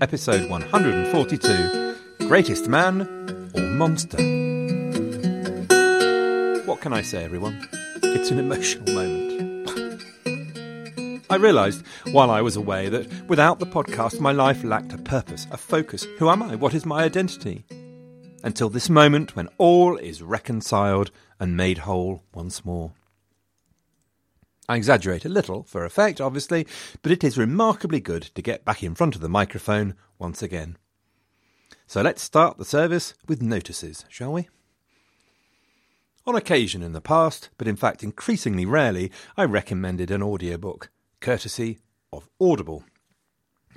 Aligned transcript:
episode 0.00 0.48
142 0.48 1.96
Greatest 2.26 2.68
Man 2.68 3.02
or 3.54 3.60
Monster? 3.60 4.16
What 6.64 6.80
can 6.80 6.94
I 6.94 7.02
say, 7.02 7.22
everyone? 7.22 7.68
It's 8.02 8.30
an 8.30 8.38
emotional 8.38 8.94
moment. 8.94 10.00
I 11.28 11.36
realised 11.36 11.84
while 12.12 12.30
I 12.30 12.40
was 12.40 12.56
away 12.56 12.88
that 12.88 13.28
without 13.28 13.58
the 13.58 13.66
podcast, 13.66 14.20
my 14.20 14.32
life 14.32 14.64
lacked 14.64 14.94
a 14.94 14.98
purpose, 14.98 15.46
a 15.50 15.58
focus. 15.58 16.04
Who 16.18 16.30
am 16.30 16.42
I? 16.42 16.54
What 16.54 16.72
is 16.72 16.86
my 16.86 17.04
identity? 17.04 17.66
Until 18.42 18.70
this 18.70 18.88
moment 18.88 19.36
when 19.36 19.48
all 19.58 19.98
is 19.98 20.22
reconciled 20.22 21.10
and 21.38 21.58
made 21.58 21.78
whole 21.78 22.22
once 22.32 22.64
more. 22.64 22.92
I 24.70 24.76
exaggerate 24.76 25.24
a 25.24 25.28
little, 25.28 25.64
for 25.64 25.84
effect, 25.84 26.20
obviously, 26.20 26.64
but 27.02 27.10
it 27.10 27.24
is 27.24 27.36
remarkably 27.36 27.98
good 27.98 28.22
to 28.22 28.40
get 28.40 28.64
back 28.64 28.84
in 28.84 28.94
front 28.94 29.16
of 29.16 29.20
the 29.20 29.28
microphone 29.28 29.96
once 30.16 30.44
again. 30.44 30.78
So 31.88 32.02
let's 32.02 32.22
start 32.22 32.56
the 32.56 32.64
service 32.64 33.14
with 33.26 33.42
notices, 33.42 34.04
shall 34.08 34.32
we? 34.32 34.48
On 36.24 36.36
occasion 36.36 36.84
in 36.84 36.92
the 36.92 37.00
past, 37.00 37.50
but 37.58 37.66
in 37.66 37.74
fact 37.74 38.04
increasingly 38.04 38.64
rarely, 38.64 39.10
I 39.36 39.42
recommended 39.42 40.12
an 40.12 40.22
audiobook, 40.22 40.88
courtesy 41.18 41.80
of 42.12 42.28
Audible. 42.40 42.84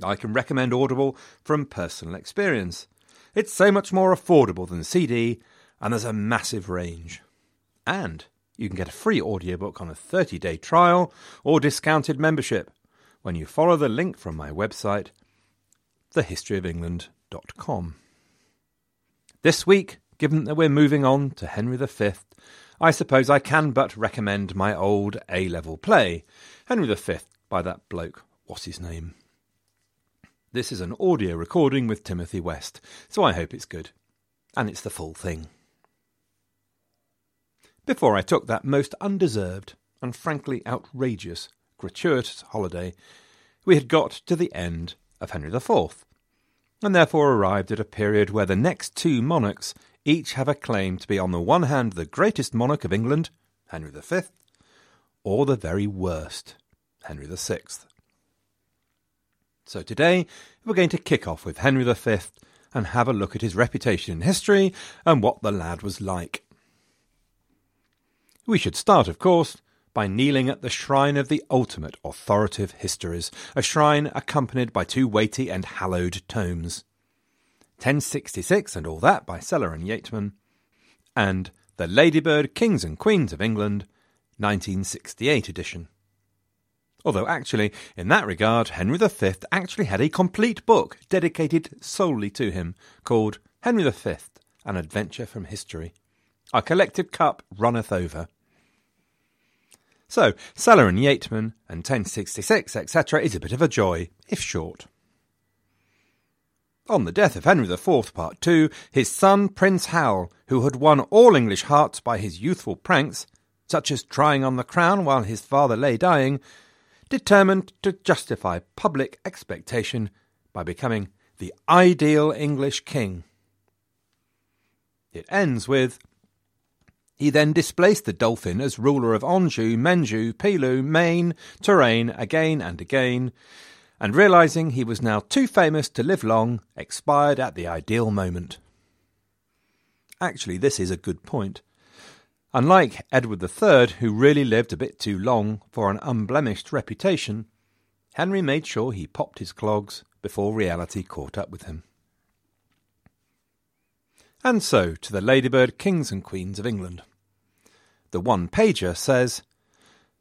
I 0.03 0.15
can 0.15 0.31
recommend 0.31 0.75
Audible 0.75 1.17
from 1.43 1.65
personal 1.65 2.13
experience. 2.13 2.87
It's 3.33 3.51
so 3.51 3.71
much 3.71 3.91
more 3.91 4.15
affordable 4.15 4.69
than 4.69 4.83
CD, 4.83 5.41
and 5.81 5.91
there's 5.91 6.05
a 6.05 6.13
massive 6.13 6.69
range. 6.69 7.23
And 7.87 8.25
you 8.57 8.69
can 8.69 8.75
get 8.75 8.89
a 8.89 8.91
free 8.91 9.21
audiobook 9.21 9.81
on 9.81 9.89
a 9.89 9.95
30 9.95 10.39
day 10.39 10.57
trial 10.57 11.13
or 11.43 11.59
discounted 11.59 12.19
membership 12.19 12.71
when 13.21 13.35
you 13.35 13.45
follow 13.45 13.75
the 13.75 13.89
link 13.89 14.17
from 14.17 14.35
my 14.35 14.51
website, 14.51 15.07
thehistoryofengland.com. 16.13 17.95
This 19.41 19.65
week, 19.65 19.97
given 20.17 20.43
that 20.43 20.55
we're 20.55 20.69
moving 20.69 21.03
on 21.03 21.31
to 21.31 21.47
Henry 21.47 21.77
V, 21.77 22.11
I 22.79 22.91
suppose 22.91 23.29
I 23.29 23.39
can 23.39 23.71
but 23.71 23.95
recommend 23.97 24.55
my 24.55 24.75
old 24.75 25.17
A 25.29 25.47
level 25.47 25.77
play, 25.77 26.25
Henry 26.65 26.93
V, 26.93 27.17
by 27.49 27.61
that 27.61 27.87
bloke. 27.89 28.23
What's 28.45 28.65
his 28.65 28.79
name? 28.79 29.15
This 30.51 30.71
is 30.71 30.81
an 30.81 30.95
audio 30.99 31.35
recording 31.35 31.87
with 31.87 32.03
Timothy 32.03 32.39
West, 32.39 32.81
so 33.09 33.23
I 33.23 33.33
hope 33.33 33.53
it's 33.53 33.65
good. 33.65 33.89
And 34.55 34.69
it's 34.69 34.81
the 34.81 34.91
full 34.91 35.13
thing 35.13 35.47
before 37.85 38.15
I 38.15 38.21
took 38.21 38.47
that 38.47 38.65
most 38.65 38.95
undeserved 39.01 39.75
and 40.01 40.15
frankly 40.15 40.65
outrageous 40.65 41.49
gratuitous 41.77 42.41
holiday, 42.49 42.93
we 43.65 43.75
had 43.75 43.87
got 43.87 44.11
to 44.11 44.35
the 44.35 44.53
end 44.53 44.95
of 45.19 45.31
Henry 45.31 45.53
IV, 45.53 46.05
and 46.81 46.95
therefore 46.95 47.33
arrived 47.33 47.71
at 47.71 47.79
a 47.79 47.85
period 47.85 48.29
where 48.29 48.45
the 48.45 48.55
next 48.55 48.95
two 48.95 49.21
monarchs 49.21 49.73
each 50.05 50.33
have 50.33 50.47
a 50.47 50.55
claim 50.55 50.97
to 50.97 51.07
be 51.07 51.17
on 51.17 51.31
the 51.31 51.41
one 51.41 51.63
hand 51.63 51.93
the 51.93 52.05
greatest 52.05 52.53
monarch 52.53 52.83
of 52.83 52.93
England, 52.93 53.29
Henry 53.67 53.91
V, 53.91 54.21
or 55.23 55.45
the 55.45 55.55
very 55.55 55.87
worst, 55.87 56.55
Henry 57.03 57.25
VI. 57.25 57.59
So 59.65 59.81
today 59.81 60.27
we're 60.65 60.75
going 60.75 60.89
to 60.89 60.97
kick 60.97 61.27
off 61.27 61.45
with 61.45 61.59
Henry 61.59 61.83
V 61.83 62.17
and 62.73 62.87
have 62.87 63.07
a 63.07 63.13
look 63.13 63.35
at 63.35 63.41
his 63.41 63.55
reputation 63.55 64.13
in 64.13 64.21
history 64.21 64.73
and 65.05 65.23
what 65.23 65.41
the 65.41 65.51
lad 65.51 65.81
was 65.83 66.01
like. 66.01 66.45
We 68.45 68.57
should 68.57 68.75
start, 68.75 69.07
of 69.07 69.19
course, 69.19 69.57
by 69.93 70.07
kneeling 70.07 70.49
at 70.49 70.61
the 70.61 70.69
shrine 70.69 71.15
of 71.15 71.29
the 71.29 71.41
ultimate 71.49 71.95
authoritative 72.03 72.71
histories, 72.71 73.31
a 73.55 73.61
shrine 73.61 74.11
accompanied 74.13 74.73
by 74.73 74.83
two 74.83 75.07
weighty 75.07 75.49
and 75.49 75.63
hallowed 75.63 76.21
tomes. 76.27 76.83
1066 77.77 78.75
and 78.75 78.85
All 78.85 78.99
That 78.99 79.25
by 79.25 79.39
Sellar 79.39 79.73
and 79.73 79.85
Yeatman, 79.85 80.33
and 81.15 81.51
The 81.77 81.87
Ladybird 81.87 82.53
Kings 82.53 82.83
and 82.83 82.99
Queens 82.99 83.31
of 83.31 83.41
England, 83.41 83.85
1968 84.37 85.47
edition. 85.47 85.87
Although, 87.05 87.27
actually, 87.27 87.71
in 87.95 88.09
that 88.09 88.25
regard, 88.25 88.69
Henry 88.69 88.97
V 88.97 89.33
actually 89.53 89.85
had 89.85 90.01
a 90.01 90.09
complete 90.09 90.65
book 90.65 90.97
dedicated 91.07 91.81
solely 91.81 92.29
to 92.31 92.51
him, 92.51 92.75
called 93.05 93.39
Henry 93.61 93.89
V 93.89 94.15
An 94.65 94.75
Adventure 94.75 95.25
from 95.25 95.45
History. 95.45 95.93
Our 96.53 96.61
collective 96.61 97.11
cup 97.11 97.41
runneth 97.57 97.91
over. 97.91 98.27
So, 100.07 100.33
Sellar 100.53 100.87
and 100.87 100.99
Yeatman 100.99 101.53
and 101.67 101.79
1066, 101.79 102.75
etc., 102.75 103.21
is 103.21 103.33
a 103.33 103.39
bit 103.39 103.51
of 103.51 103.63
a 103.63 103.67
joy, 103.67 104.09
if 104.27 104.39
short. 104.39 104.85
On 106.87 107.05
the 107.05 107.11
death 107.11 107.35
of 107.35 107.45
Henry 107.45 107.71
IV, 107.71 108.13
Part 108.13 108.39
2, 108.41 108.69
his 108.91 109.09
son 109.09 109.49
Prince 109.49 109.87
Hal, 109.87 110.31
who 110.47 110.63
had 110.65 110.75
won 110.75 110.99
all 110.99 111.35
English 111.35 111.63
hearts 111.63 111.99
by 111.99 112.19
his 112.19 112.41
youthful 112.41 112.75
pranks, 112.75 113.25
such 113.65 113.89
as 113.89 114.03
trying 114.03 114.43
on 114.43 114.55
the 114.55 114.63
crown 114.63 115.05
while 115.05 115.23
his 115.23 115.41
father 115.41 115.75
lay 115.75 115.97
dying, 115.97 116.39
determined 117.09 117.73
to 117.81 117.93
justify 117.93 118.59
public 118.75 119.19
expectation 119.25 120.11
by 120.51 120.61
becoming 120.61 121.07
the 121.39 121.53
ideal 121.67 122.31
English 122.31 122.81
king. 122.85 123.23
It 125.11 125.25
ends 125.29 125.67
with 125.67 125.97
he 127.15 127.29
then 127.29 127.53
displaced 127.53 128.05
the 128.05 128.13
Dolphin 128.13 128.59
as 128.59 128.79
ruler 128.79 129.13
of 129.13 129.23
Anjou, 129.23 129.77
Menjou, 129.77 130.33
Pelou, 130.33 130.83
Maine, 130.83 131.35
Touraine 131.61 132.09
again 132.17 132.61
and 132.61 132.81
again, 132.81 133.31
and 133.99 134.15
realizing 134.15 134.71
he 134.71 134.83
was 134.83 135.01
now 135.01 135.19
too 135.19 135.47
famous 135.47 135.89
to 135.89 136.03
live 136.03 136.23
long, 136.23 136.61
expired 136.75 137.39
at 137.39 137.55
the 137.55 137.67
ideal 137.67 138.11
moment. 138.11 138.57
Actually, 140.19 140.57
this 140.57 140.79
is 140.79 140.91
a 140.91 140.97
good 140.97 141.23
point. 141.23 141.61
Unlike 142.53 143.05
Edward 143.11 143.41
III, 143.41 143.95
who 143.99 144.13
really 144.13 144.45
lived 144.45 144.73
a 144.73 144.77
bit 144.77 144.99
too 144.99 145.17
long 145.17 145.61
for 145.71 145.89
an 145.89 145.99
unblemished 146.01 146.71
reputation, 146.71 147.45
Henry 148.13 148.41
made 148.41 148.67
sure 148.67 148.91
he 148.91 149.07
popped 149.07 149.39
his 149.39 149.51
clogs 149.51 150.03
before 150.21 150.53
reality 150.53 151.03
caught 151.03 151.37
up 151.37 151.49
with 151.49 151.63
him. 151.63 151.83
And 154.45 154.61
so 154.61 154.93
to 154.95 155.11
the 155.13 155.21
Ladybird 155.21 155.77
Kings 155.77 156.11
and 156.11 156.21
Queens 156.21 156.59
of 156.59 156.65
England. 156.67 157.01
The 158.11 158.19
one 158.19 158.49
pager 158.49 158.95
says 158.95 159.41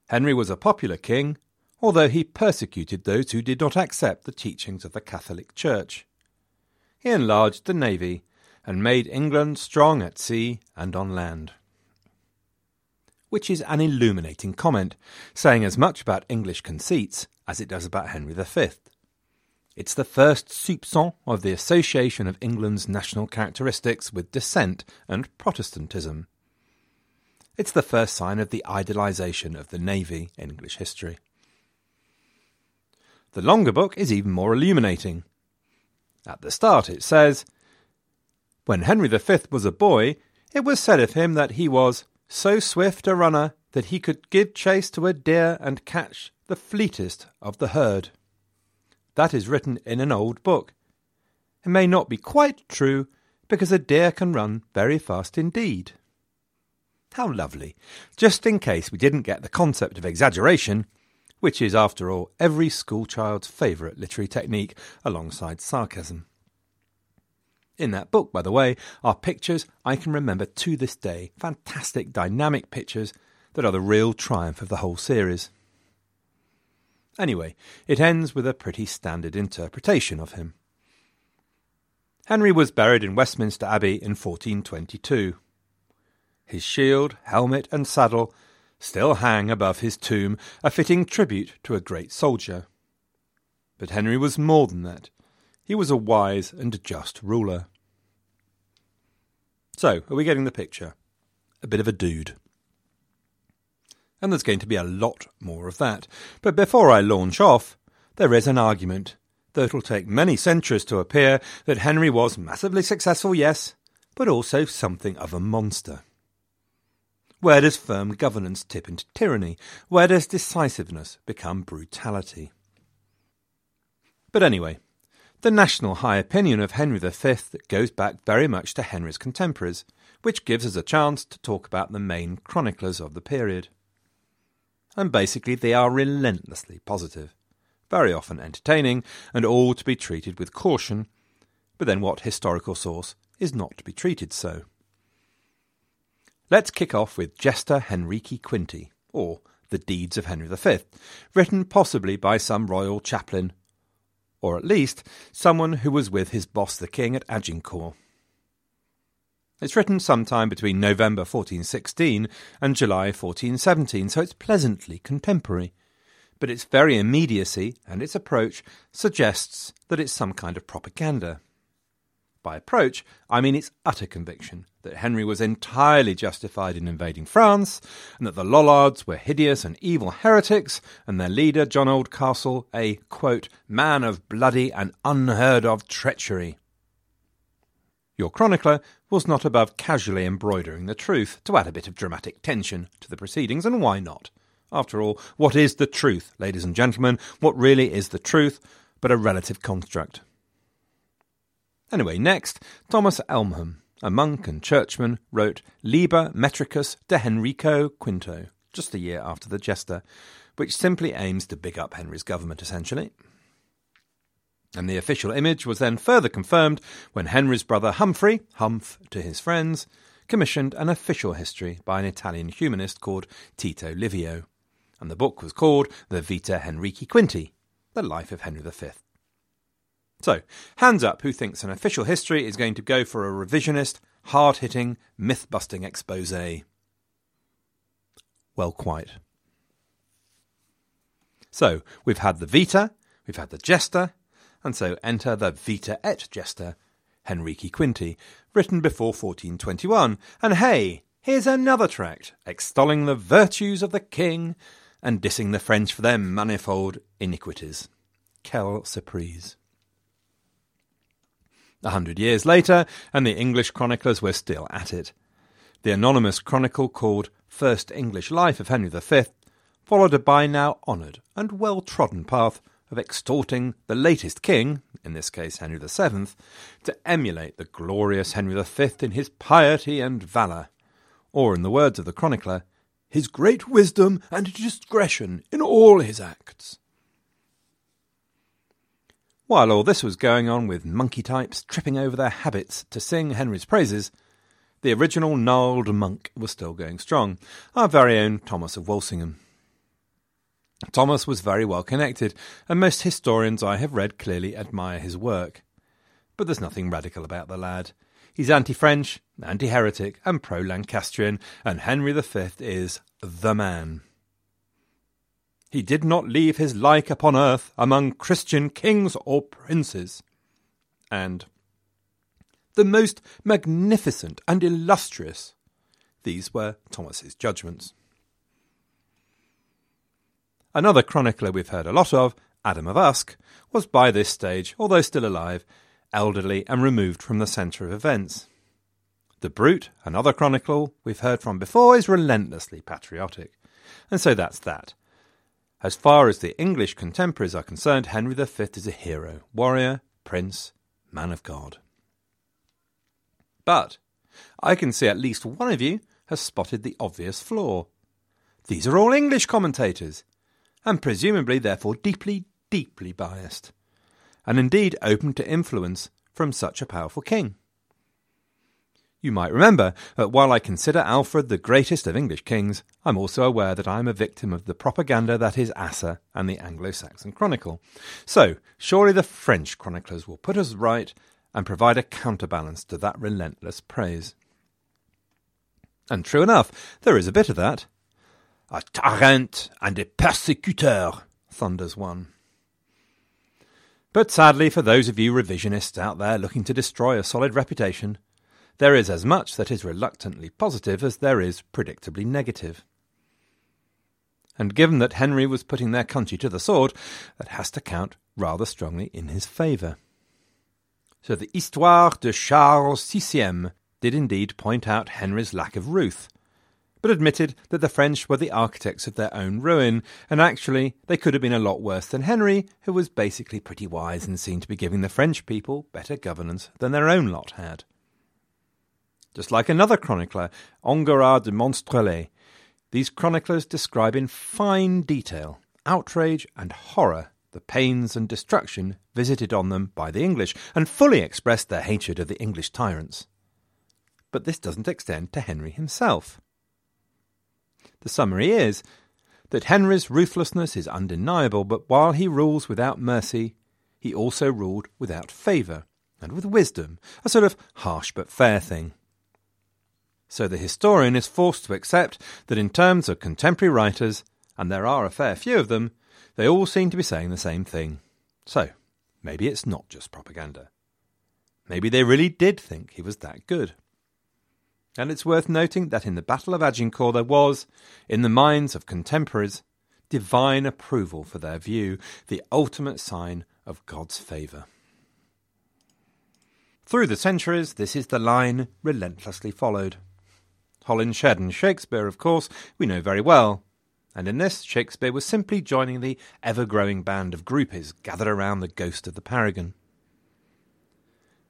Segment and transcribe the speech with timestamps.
[0.08, 1.38] Henry was a popular king,
[1.80, 6.06] although he persecuted those who did not accept the teachings of the Catholic Church.
[7.00, 8.22] He enlarged the navy
[8.64, 11.52] and made England strong at sea and on land.
[13.28, 14.94] Which is an illuminating comment,
[15.34, 18.68] saying as much about English conceits as it does about Henry V.
[19.74, 26.26] It's the first soupçon of the association of England's national characteristics with dissent and Protestantism.
[27.56, 31.18] It's the first sign of the idealisation of the Navy in English history.
[33.32, 35.24] The longer book is even more illuminating.
[36.26, 37.46] At the start it says,
[38.66, 40.16] When Henry V was a boy,
[40.52, 44.28] it was said of him that he was so swift a runner that he could
[44.28, 48.10] give chase to a deer and catch the fleetest of the herd.
[49.14, 50.74] That is written in an old book.
[51.64, 53.08] It may not be quite true,
[53.48, 55.92] because a deer can run very fast indeed.
[57.12, 57.76] How lovely.
[58.16, 60.86] Just in case we didn't get the concept of exaggeration,
[61.40, 66.26] which is, after all, every schoolchild's favourite literary technique alongside sarcasm.
[67.76, 72.12] In that book, by the way, are pictures I can remember to this day, fantastic
[72.12, 73.12] dynamic pictures
[73.54, 75.50] that are the real triumph of the whole series.
[77.18, 77.54] Anyway,
[77.86, 80.54] it ends with a pretty standard interpretation of him.
[82.26, 85.36] Henry was buried in Westminster Abbey in 1422.
[86.44, 88.32] His shield, helmet, and saddle
[88.82, 92.66] still hang above his tomb, a fitting tribute to a great soldier.
[93.78, 95.10] But Henry was more than that.
[95.64, 97.66] He was a wise and just ruler.
[99.76, 100.94] So, are we getting the picture?
[101.62, 102.34] A bit of a dude.
[104.22, 106.06] And there's going to be a lot more of that.
[106.40, 107.76] But before I launch off,
[108.16, 109.16] there is an argument
[109.54, 113.74] though it'll take many centuries to appear that Henry was massively successful, yes,
[114.14, 116.00] but also something of a monster.
[117.40, 119.58] Where does firm governance tip into tyranny?
[119.88, 122.52] Where does decisiveness become brutality?
[124.30, 124.78] But anyway,
[125.40, 127.34] the national high opinion of Henry V
[127.68, 129.84] goes back very much to Henry's contemporaries,
[130.22, 133.68] which gives us a chance to talk about the main chroniclers of the period.
[134.96, 137.34] And basically, they are relentlessly positive
[137.92, 139.04] very often entertaining,
[139.34, 141.06] and all to be treated with caution.
[141.76, 144.62] But then what historical source is not to be treated so?
[146.48, 150.78] Let's kick off with Gesta Henrici Quinti, or The Deeds of Henry V,
[151.34, 153.52] written possibly by some royal chaplain,
[154.40, 157.94] or at least someone who was with his boss the king at Agincourt.
[159.62, 162.26] It's written sometime between November 1416
[162.60, 165.72] and July 1417, so it's pleasantly contemporary,
[166.40, 171.40] but its very immediacy and its approach suggests that it's some kind of propaganda.
[172.42, 177.80] By approach, I mean its utter conviction that Henry was entirely justified in invading France,
[178.18, 182.96] and that the Lollards were hideous and evil heretics, and their leader, John Oldcastle, a,
[183.10, 186.58] quote, man of bloody and unheard of treachery.
[188.22, 188.80] Your chronicler
[189.10, 193.10] was not above casually embroidering the truth to add a bit of dramatic tension to
[193.10, 194.30] the proceedings, and why not?
[194.70, 197.18] After all, what is the truth, ladies and gentlemen?
[197.40, 198.60] What really is the truth
[199.00, 200.20] but a relative construct?
[201.90, 208.94] Anyway, next, Thomas Elmham, a monk and churchman, wrote Liber Metricus de Henrico Quinto, just
[208.94, 210.04] a year after the Gesta,
[210.54, 213.10] which simply aims to big up Henry's government, essentially.
[214.74, 216.80] And the official image was then further confirmed
[217.12, 219.86] when Henry's brother Humphrey, Humph to his friends,
[220.28, 223.26] commissioned an official history by an Italian humanist called
[223.56, 224.44] Tito Livio
[225.02, 227.50] and the book was called The Vita Henrici Quinti,
[227.92, 228.90] The Life of Henry V.
[230.22, 230.42] So,
[230.76, 234.58] hands up who thinks an official history is going to go for a revisionist, hard
[234.58, 236.62] hitting, myth busting expose.
[238.54, 239.14] Well, quite.
[241.50, 242.92] So, we've had the Vita,
[243.26, 244.12] we've had the Gesta,
[244.64, 246.76] and so enter the Vita et Gesta,
[247.28, 248.16] Henrici Quinti,
[248.54, 250.18] written before 1421.
[250.40, 254.56] And hey, here's another tract extolling the virtues of the king
[255.02, 257.88] and dissing the French for their manifold iniquities.
[258.44, 259.56] Quelle surprise.
[261.84, 265.12] A hundred years later, and the English chroniclers were still at it.
[265.82, 269.24] The anonymous chronicle called First English Life of Henry V
[269.82, 272.60] followed a by now honoured and well trodden path
[272.92, 276.26] of extorting the latest king, in this case Henry VII,
[276.84, 280.68] to emulate the glorious Henry V in his piety and valour,
[281.32, 282.64] or, in the words of the chronicler,
[283.08, 286.78] his great wisdom and discretion in all his acts.
[289.46, 293.32] While all this was going on with monkey types tripping over their habits to sing
[293.32, 294.10] Henry's praises,
[294.82, 297.38] the original gnarled monk was still going strong,
[297.74, 299.38] our very own Thomas of Walsingham.
[300.90, 302.34] Thomas was very well connected,
[302.68, 305.62] and most historians I have read clearly admire his work.
[306.36, 307.92] But there's nothing radical about the lad.
[308.34, 314.00] He's anti French, anti heretic, and pro Lancastrian, and Henry V is the man.
[315.70, 320.22] He did not leave his like upon earth among Christian kings or princes.
[321.10, 321.46] And
[322.74, 325.54] the most magnificent and illustrious.
[326.24, 327.94] These were Thomas's judgments.
[330.74, 333.36] Another chronicler we've heard a lot of, Adam of Usk,
[333.72, 335.64] was by this stage, although still alive,
[336.12, 338.48] elderly, and removed from the centre of events.
[339.40, 343.52] The Brute, another chronicle we've heard from before, is relentlessly patriotic.
[344.10, 344.94] And so that's that.
[345.82, 350.72] As far as the English contemporaries are concerned, Henry V is a hero, warrior, prince,
[351.10, 351.78] man of God.
[353.64, 353.98] But
[354.62, 357.86] I can see at least one of you has spotted the obvious flaw.
[358.68, 360.22] These are all English commentators.
[360.84, 363.72] And presumably therefore deeply, deeply biased,
[364.46, 367.54] and indeed open to influence from such a powerful king.
[369.22, 373.44] You might remember that while I consider Alfred the greatest of English kings, I'm also
[373.44, 376.90] aware that I am a victim of the propaganda that is Asser and the Anglo
[376.90, 377.80] Saxon Chronicle.
[378.26, 381.14] So, surely the French chroniclers will put us right
[381.54, 384.34] and provide a counterbalance to that relentless praise.
[386.10, 387.86] And true enough, there is a bit of that.
[388.74, 391.12] A tyrant and a persecutor,
[391.50, 392.28] thunders one.
[394.14, 398.16] But sadly, for those of you revisionists out there looking to destroy a solid reputation,
[398.78, 402.82] there is as much that is reluctantly positive as there is predictably negative.
[404.58, 406.94] And given that Henry was putting their country to the sword,
[407.36, 409.98] that has to count rather strongly in his favour.
[411.20, 416.30] So the Histoire de Charles VI did indeed point out Henry's lack of ruth,
[417.02, 421.16] but admitted that the French were the architects of their own ruin, and actually they
[421.16, 424.62] could have been a lot worse than Henry, who was basically pretty wise and seemed
[424.62, 427.84] to be giving the French people better governance than their own lot had.
[429.34, 430.48] Just like another chronicler,
[430.84, 432.28] Enguerrand de Monstrelet,
[432.90, 439.68] these chroniclers describe in fine detail outrage and horror the pains and destruction visited on
[439.68, 443.26] them by the English, and fully express their hatred of the English tyrants.
[444.30, 446.40] But this doesn't extend to Henry himself.
[448.02, 448.82] The summary is
[449.50, 453.54] that Henry's ruthlessness is undeniable, but while he rules without mercy,
[453.98, 455.84] he also ruled without favour
[456.20, 458.92] and with wisdom, a sort of harsh but fair thing.
[460.28, 464.24] So the historian is forced to accept that in terms of contemporary writers,
[464.56, 465.92] and there are a fair few of them,
[466.36, 468.00] they all seem to be saying the same thing.
[468.46, 468.70] So,
[469.22, 470.70] maybe it's not just propaganda.
[471.68, 473.74] Maybe they really did think he was that good.
[474.98, 477.66] And it's worth noting that in the Battle of Agincourt there was,
[478.08, 479.62] in the minds of contemporaries,
[480.10, 481.96] divine approval for their view,
[482.26, 484.66] the ultimate sign of God's favour.
[486.84, 489.96] Through the centuries, this is the line relentlessly followed.
[490.86, 493.64] Holinshed and Shakespeare, of course, we know very well.
[494.14, 498.60] And in this, Shakespeare was simply joining the ever growing band of groupies gathered around
[498.60, 499.72] the ghost of the paragon.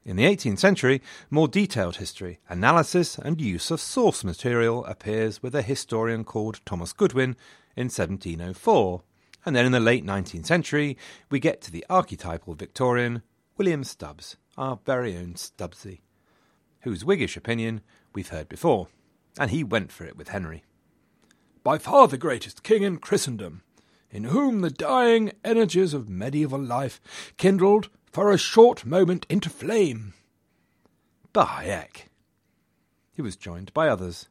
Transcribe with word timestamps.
In 0.05 0.17
the 0.17 0.25
18th 0.25 0.59
century, 0.59 1.01
more 1.29 1.47
detailed 1.47 1.97
history, 1.97 2.39
analysis, 2.49 3.17
and 3.17 3.39
use 3.39 3.71
of 3.71 3.79
source 3.79 4.23
material 4.23 4.85
appears 4.85 5.41
with 5.41 5.55
a 5.55 5.61
historian 5.61 6.23
called 6.23 6.59
Thomas 6.65 6.91
Goodwin 6.91 7.35
in 7.75 7.85
1704. 7.85 9.01
And 9.45 9.55
then 9.55 9.65
in 9.65 9.71
the 9.71 9.79
late 9.79 10.05
19th 10.05 10.45
century, 10.45 10.97
we 11.29 11.39
get 11.39 11.61
to 11.61 11.71
the 11.71 11.85
archetypal 11.89 12.53
Victorian 12.55 13.23
William 13.57 13.83
Stubbs, 13.83 14.35
our 14.57 14.79
very 14.85 15.15
own 15.15 15.35
Stubbsy, 15.35 16.01
whose 16.81 17.05
Whiggish 17.05 17.37
opinion 17.37 17.81
we've 18.13 18.29
heard 18.29 18.49
before 18.49 18.87
and 19.39 19.51
he 19.51 19.63
went 19.63 19.91
for 19.91 20.05
it 20.05 20.17
with 20.17 20.29
Henry. 20.29 20.63
By 21.63 21.77
far 21.77 22.07
the 22.07 22.17
greatest 22.17 22.63
king 22.63 22.83
in 22.83 22.97
Christendom, 22.97 23.63
in 24.11 24.25
whom 24.25 24.61
the 24.61 24.69
dying 24.69 25.31
energies 25.43 25.93
of 25.93 26.09
medieval 26.09 26.59
life 26.59 27.01
kindled 27.37 27.89
for 28.13 28.31
a 28.31 28.37
short 28.37 28.85
moment 28.85 29.25
into 29.29 29.49
flame. 29.49 30.13
Bayek. 31.33 32.07
He 33.11 33.21
was 33.21 33.35
joined 33.35 33.73
by 33.73 33.89
others. 33.89 34.29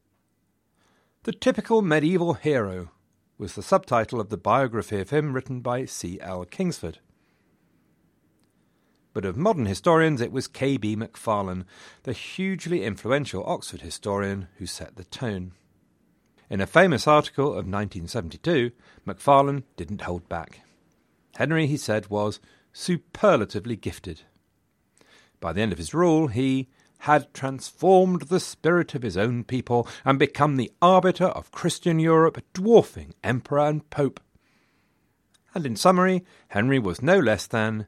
The 1.24 1.32
typical 1.32 1.82
medieval 1.82 2.34
hero 2.34 2.92
was 3.36 3.54
the 3.54 3.62
subtitle 3.62 4.20
of 4.20 4.30
the 4.30 4.38
biography 4.38 5.00
of 5.00 5.10
him 5.10 5.34
written 5.34 5.60
by 5.60 5.84
C. 5.84 6.18
L. 6.20 6.46
Kingsford 6.46 7.00
but 9.12 9.24
of 9.24 9.36
modern 9.36 9.66
historians 9.66 10.20
it 10.20 10.32
was 10.32 10.48
K.B. 10.48 10.96
Macfarlane, 10.96 11.64
the 12.04 12.12
hugely 12.12 12.82
influential 12.82 13.44
Oxford 13.46 13.82
historian 13.82 14.48
who 14.56 14.66
set 14.66 14.96
the 14.96 15.04
tone. 15.04 15.52
In 16.48 16.60
a 16.60 16.66
famous 16.66 17.06
article 17.06 17.48
of 17.48 17.66
1972, 17.66 18.72
Macfarlane 19.04 19.64
didn't 19.76 20.02
hold 20.02 20.28
back. 20.28 20.60
Henry, 21.36 21.66
he 21.66 21.76
said, 21.76 22.08
was 22.08 22.40
superlatively 22.72 23.76
gifted. 23.76 24.22
By 25.40 25.52
the 25.52 25.60
end 25.60 25.72
of 25.72 25.78
his 25.78 25.94
rule, 25.94 26.28
he 26.28 26.68
had 27.00 27.34
transformed 27.34 28.22
the 28.22 28.38
spirit 28.38 28.94
of 28.94 29.02
his 29.02 29.16
own 29.16 29.42
people 29.42 29.88
and 30.04 30.18
become 30.18 30.56
the 30.56 30.70
arbiter 30.80 31.26
of 31.26 31.50
Christian 31.50 31.98
Europe, 31.98 32.40
dwarfing 32.52 33.14
emperor 33.24 33.66
and 33.66 33.88
pope. 33.90 34.20
And 35.54 35.66
in 35.66 35.74
summary, 35.74 36.24
Henry 36.48 36.78
was 36.78 37.02
no 37.02 37.18
less 37.18 37.46
than 37.46 37.86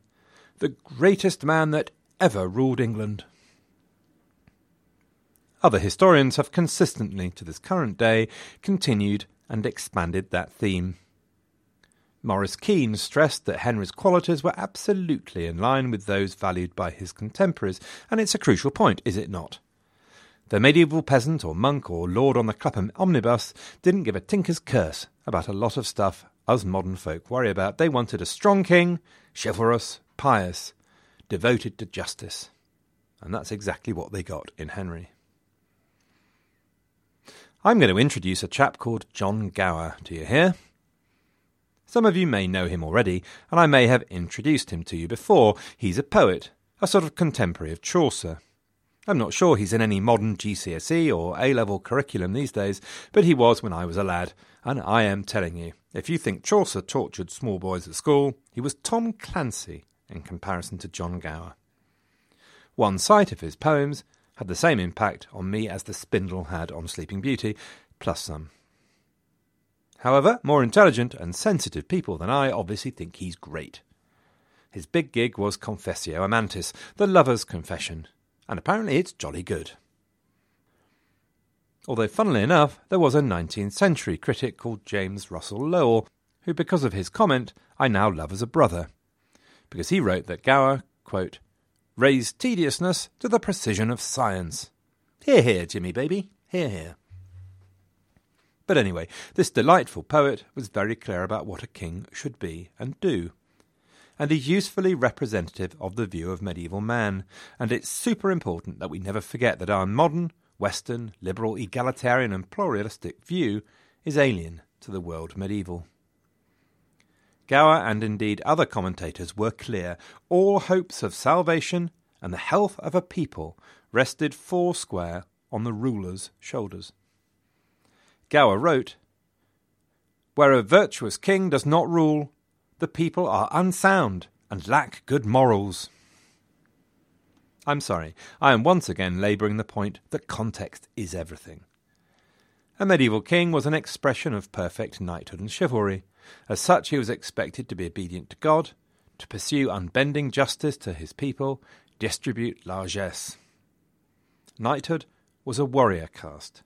the 0.58 0.70
greatest 0.70 1.44
man 1.44 1.70
that 1.70 1.92
ever 2.20 2.48
ruled 2.48 2.80
England. 2.80 3.24
Other 5.62 5.78
historians 5.78 6.36
have 6.36 6.52
consistently, 6.52 7.30
to 7.30 7.44
this 7.44 7.58
current 7.58 7.96
day, 7.96 8.28
continued 8.62 9.24
and 9.48 9.64
expanded 9.64 10.30
that 10.30 10.52
theme. 10.52 10.96
Maurice 12.24 12.56
Keen 12.56 12.96
stressed 12.96 13.44
that 13.44 13.60
Henry's 13.60 13.90
qualities 13.90 14.42
were 14.42 14.54
absolutely 14.56 15.46
in 15.46 15.58
line 15.58 15.90
with 15.90 16.06
those 16.06 16.34
valued 16.34 16.74
by 16.74 16.90
his 16.90 17.12
contemporaries, 17.12 17.78
and 18.10 18.18
it's 18.18 18.34
a 18.34 18.38
crucial 18.38 18.70
point, 18.70 19.02
is 19.04 19.18
it 19.18 19.28
not? 19.28 19.58
The 20.48 20.58
medieval 20.58 21.02
peasant 21.02 21.44
or 21.44 21.54
monk 21.54 21.90
or 21.90 22.08
lord 22.08 22.38
on 22.38 22.46
the 22.46 22.54
Clapham 22.54 22.90
omnibus 22.96 23.52
didn't 23.82 24.04
give 24.04 24.16
a 24.16 24.20
tinker's 24.20 24.58
curse 24.58 25.06
about 25.26 25.48
a 25.48 25.52
lot 25.52 25.76
of 25.76 25.86
stuff 25.86 26.24
us 26.48 26.64
modern 26.64 26.96
folk 26.96 27.30
worry 27.30 27.50
about. 27.50 27.78
They 27.78 27.88
wanted 27.88 28.22
a 28.22 28.26
strong 28.26 28.62
king, 28.62 29.00
chivalrous, 29.34 30.00
pious, 30.16 30.72
devoted 31.28 31.78
to 31.78 31.86
justice. 31.86 32.50
And 33.20 33.34
that's 33.34 33.52
exactly 33.52 33.92
what 33.92 34.12
they 34.12 34.22
got 34.22 34.50
in 34.56 34.68
Henry. 34.68 35.10
I'm 37.64 37.78
going 37.78 37.92
to 37.92 38.00
introduce 38.00 38.42
a 38.42 38.48
chap 38.48 38.78
called 38.78 39.06
John 39.12 39.48
Gower 39.48 39.96
to 40.04 40.14
you 40.14 40.24
here. 40.26 40.54
Some 41.86 42.06
of 42.06 42.16
you 42.16 42.26
may 42.26 42.46
know 42.46 42.66
him 42.66 42.82
already, 42.82 43.22
and 43.50 43.60
I 43.60 43.66
may 43.66 43.86
have 43.86 44.02
introduced 44.10 44.70
him 44.70 44.82
to 44.84 44.96
you 44.96 45.06
before. 45.06 45.54
He's 45.76 45.98
a 45.98 46.02
poet, 46.02 46.50
a 46.80 46.86
sort 46.86 47.04
of 47.04 47.14
contemporary 47.14 47.72
of 47.72 47.82
Chaucer. 47.82 48.38
I'm 49.06 49.18
not 49.18 49.34
sure 49.34 49.56
he's 49.56 49.74
in 49.74 49.82
any 49.82 50.00
modern 50.00 50.36
GCSE 50.36 51.14
or 51.14 51.38
A 51.38 51.52
level 51.52 51.78
curriculum 51.78 52.32
these 52.32 52.52
days, 52.52 52.80
but 53.12 53.24
he 53.24 53.34
was 53.34 53.62
when 53.62 53.72
I 53.72 53.84
was 53.84 53.98
a 53.98 54.04
lad, 54.04 54.32
and 54.64 54.80
I 54.80 55.02
am 55.02 55.24
telling 55.24 55.56
you, 55.56 55.72
if 55.92 56.08
you 56.08 56.16
think 56.16 56.42
Chaucer 56.42 56.80
tortured 56.80 57.30
small 57.30 57.58
boys 57.58 57.86
at 57.86 57.94
school, 57.94 58.34
he 58.50 58.62
was 58.62 58.74
Tom 58.74 59.12
Clancy 59.12 59.84
in 60.08 60.22
comparison 60.22 60.78
to 60.78 60.88
John 60.88 61.18
Gower. 61.18 61.54
One 62.76 62.98
sight 62.98 63.30
of 63.30 63.40
his 63.40 63.56
poems 63.56 64.04
had 64.36 64.48
the 64.48 64.54
same 64.54 64.80
impact 64.80 65.26
on 65.32 65.50
me 65.50 65.68
as 65.68 65.82
the 65.82 65.94
spindle 65.94 66.44
had 66.44 66.72
on 66.72 66.88
Sleeping 66.88 67.20
Beauty, 67.20 67.56
plus 68.00 68.20
some. 68.20 68.50
However, 70.04 70.38
more 70.42 70.62
intelligent 70.62 71.14
and 71.14 71.34
sensitive 71.34 71.88
people 71.88 72.18
than 72.18 72.28
I 72.28 72.52
obviously 72.52 72.90
think 72.90 73.16
he's 73.16 73.36
great. 73.36 73.80
His 74.70 74.84
big 74.84 75.12
gig 75.12 75.38
was 75.38 75.56
Confessio 75.56 76.20
Amantis, 76.20 76.74
the 76.96 77.06
lover's 77.06 77.42
confession, 77.42 78.06
and 78.46 78.58
apparently 78.58 78.98
it's 78.98 79.12
jolly 79.12 79.42
good. 79.42 79.72
Although, 81.88 82.08
funnily 82.08 82.42
enough, 82.42 82.78
there 82.90 82.98
was 82.98 83.14
a 83.14 83.22
19th 83.22 83.72
century 83.72 84.18
critic 84.18 84.58
called 84.58 84.84
James 84.84 85.30
Russell 85.30 85.66
Lowell 85.66 86.06
who, 86.42 86.52
because 86.52 86.84
of 86.84 86.92
his 86.92 87.08
comment, 87.08 87.54
I 87.78 87.88
now 87.88 88.10
love 88.10 88.30
as 88.30 88.42
a 88.42 88.46
brother, 88.46 88.88
because 89.70 89.88
he 89.88 90.00
wrote 90.00 90.26
that 90.26 90.42
Gower, 90.42 90.82
quote, 91.04 91.38
raised 91.96 92.38
tediousness 92.38 93.08
to 93.20 93.28
the 93.28 93.40
precision 93.40 93.90
of 93.90 94.02
science. 94.02 94.70
Hear, 95.24 95.40
hear, 95.40 95.64
Jimmy 95.64 95.92
baby, 95.92 96.28
hear, 96.46 96.68
hear. 96.68 96.96
But 98.66 98.78
anyway, 98.78 99.08
this 99.34 99.50
delightful 99.50 100.02
poet 100.02 100.44
was 100.54 100.68
very 100.68 100.96
clear 100.96 101.22
about 101.22 101.46
what 101.46 101.62
a 101.62 101.68
king 101.68 102.06
should 102.12 102.38
be 102.38 102.70
and 102.78 102.98
do. 103.00 103.32
And 104.18 104.30
he's 104.30 104.48
usefully 104.48 104.94
representative 104.94 105.76
of 105.80 105.96
the 105.96 106.06
view 106.06 106.30
of 106.30 106.40
medieval 106.40 106.80
man, 106.80 107.24
and 107.58 107.72
it's 107.72 107.88
super 107.88 108.30
important 108.30 108.78
that 108.78 108.90
we 108.90 108.98
never 108.98 109.20
forget 109.20 109.58
that 109.58 109.70
our 109.70 109.86
modern, 109.86 110.30
Western, 110.56 111.12
liberal, 111.20 111.56
egalitarian, 111.56 112.32
and 112.32 112.48
pluralistic 112.48 113.24
view 113.24 113.62
is 114.04 114.16
alien 114.16 114.62
to 114.80 114.90
the 114.90 115.00
world 115.00 115.36
medieval. 115.36 115.86
Gower 117.46 117.76
and 117.76 118.02
indeed 118.02 118.40
other 118.42 118.64
commentators 118.64 119.36
were 119.36 119.50
clear 119.50 119.98
all 120.30 120.60
hopes 120.60 121.02
of 121.02 121.12
salvation 121.14 121.90
and 122.22 122.32
the 122.32 122.38
health 122.38 122.78
of 122.78 122.94
a 122.94 123.02
people 123.02 123.58
rested 123.92 124.34
foursquare 124.34 125.24
on 125.52 125.64
the 125.64 125.72
ruler's 125.72 126.30
shoulders. 126.38 126.92
Gower 128.28 128.58
wrote, 128.58 128.96
Where 130.34 130.52
a 130.52 130.62
virtuous 130.62 131.16
king 131.16 131.50
does 131.50 131.66
not 131.66 131.88
rule, 131.88 132.32
the 132.78 132.88
people 132.88 133.28
are 133.28 133.48
unsound 133.52 134.26
and 134.50 134.66
lack 134.66 135.02
good 135.06 135.24
morals. 135.24 135.88
I'm 137.66 137.80
sorry, 137.80 138.14
I 138.40 138.52
am 138.52 138.62
once 138.62 138.88
again 138.88 139.20
labouring 139.20 139.56
the 139.56 139.64
point 139.64 140.00
that 140.10 140.26
context 140.26 140.88
is 140.96 141.14
everything. 141.14 141.64
A 142.78 142.84
medieval 142.84 143.20
king 143.20 143.52
was 143.52 143.66
an 143.66 143.74
expression 143.74 144.34
of 144.34 144.52
perfect 144.52 145.00
knighthood 145.00 145.40
and 145.40 145.50
chivalry. 145.50 146.04
As 146.48 146.60
such, 146.60 146.88
he 146.90 146.98
was 146.98 147.08
expected 147.08 147.68
to 147.68 147.74
be 147.74 147.86
obedient 147.86 148.30
to 148.30 148.36
God, 148.40 148.70
to 149.18 149.28
pursue 149.28 149.70
unbending 149.70 150.30
justice 150.30 150.76
to 150.78 150.92
his 150.92 151.12
people, 151.12 151.62
distribute 151.98 152.66
largesse. 152.66 153.38
Knighthood 154.58 155.06
was 155.44 155.58
a 155.58 155.64
warrior 155.64 156.08
caste. 156.12 156.62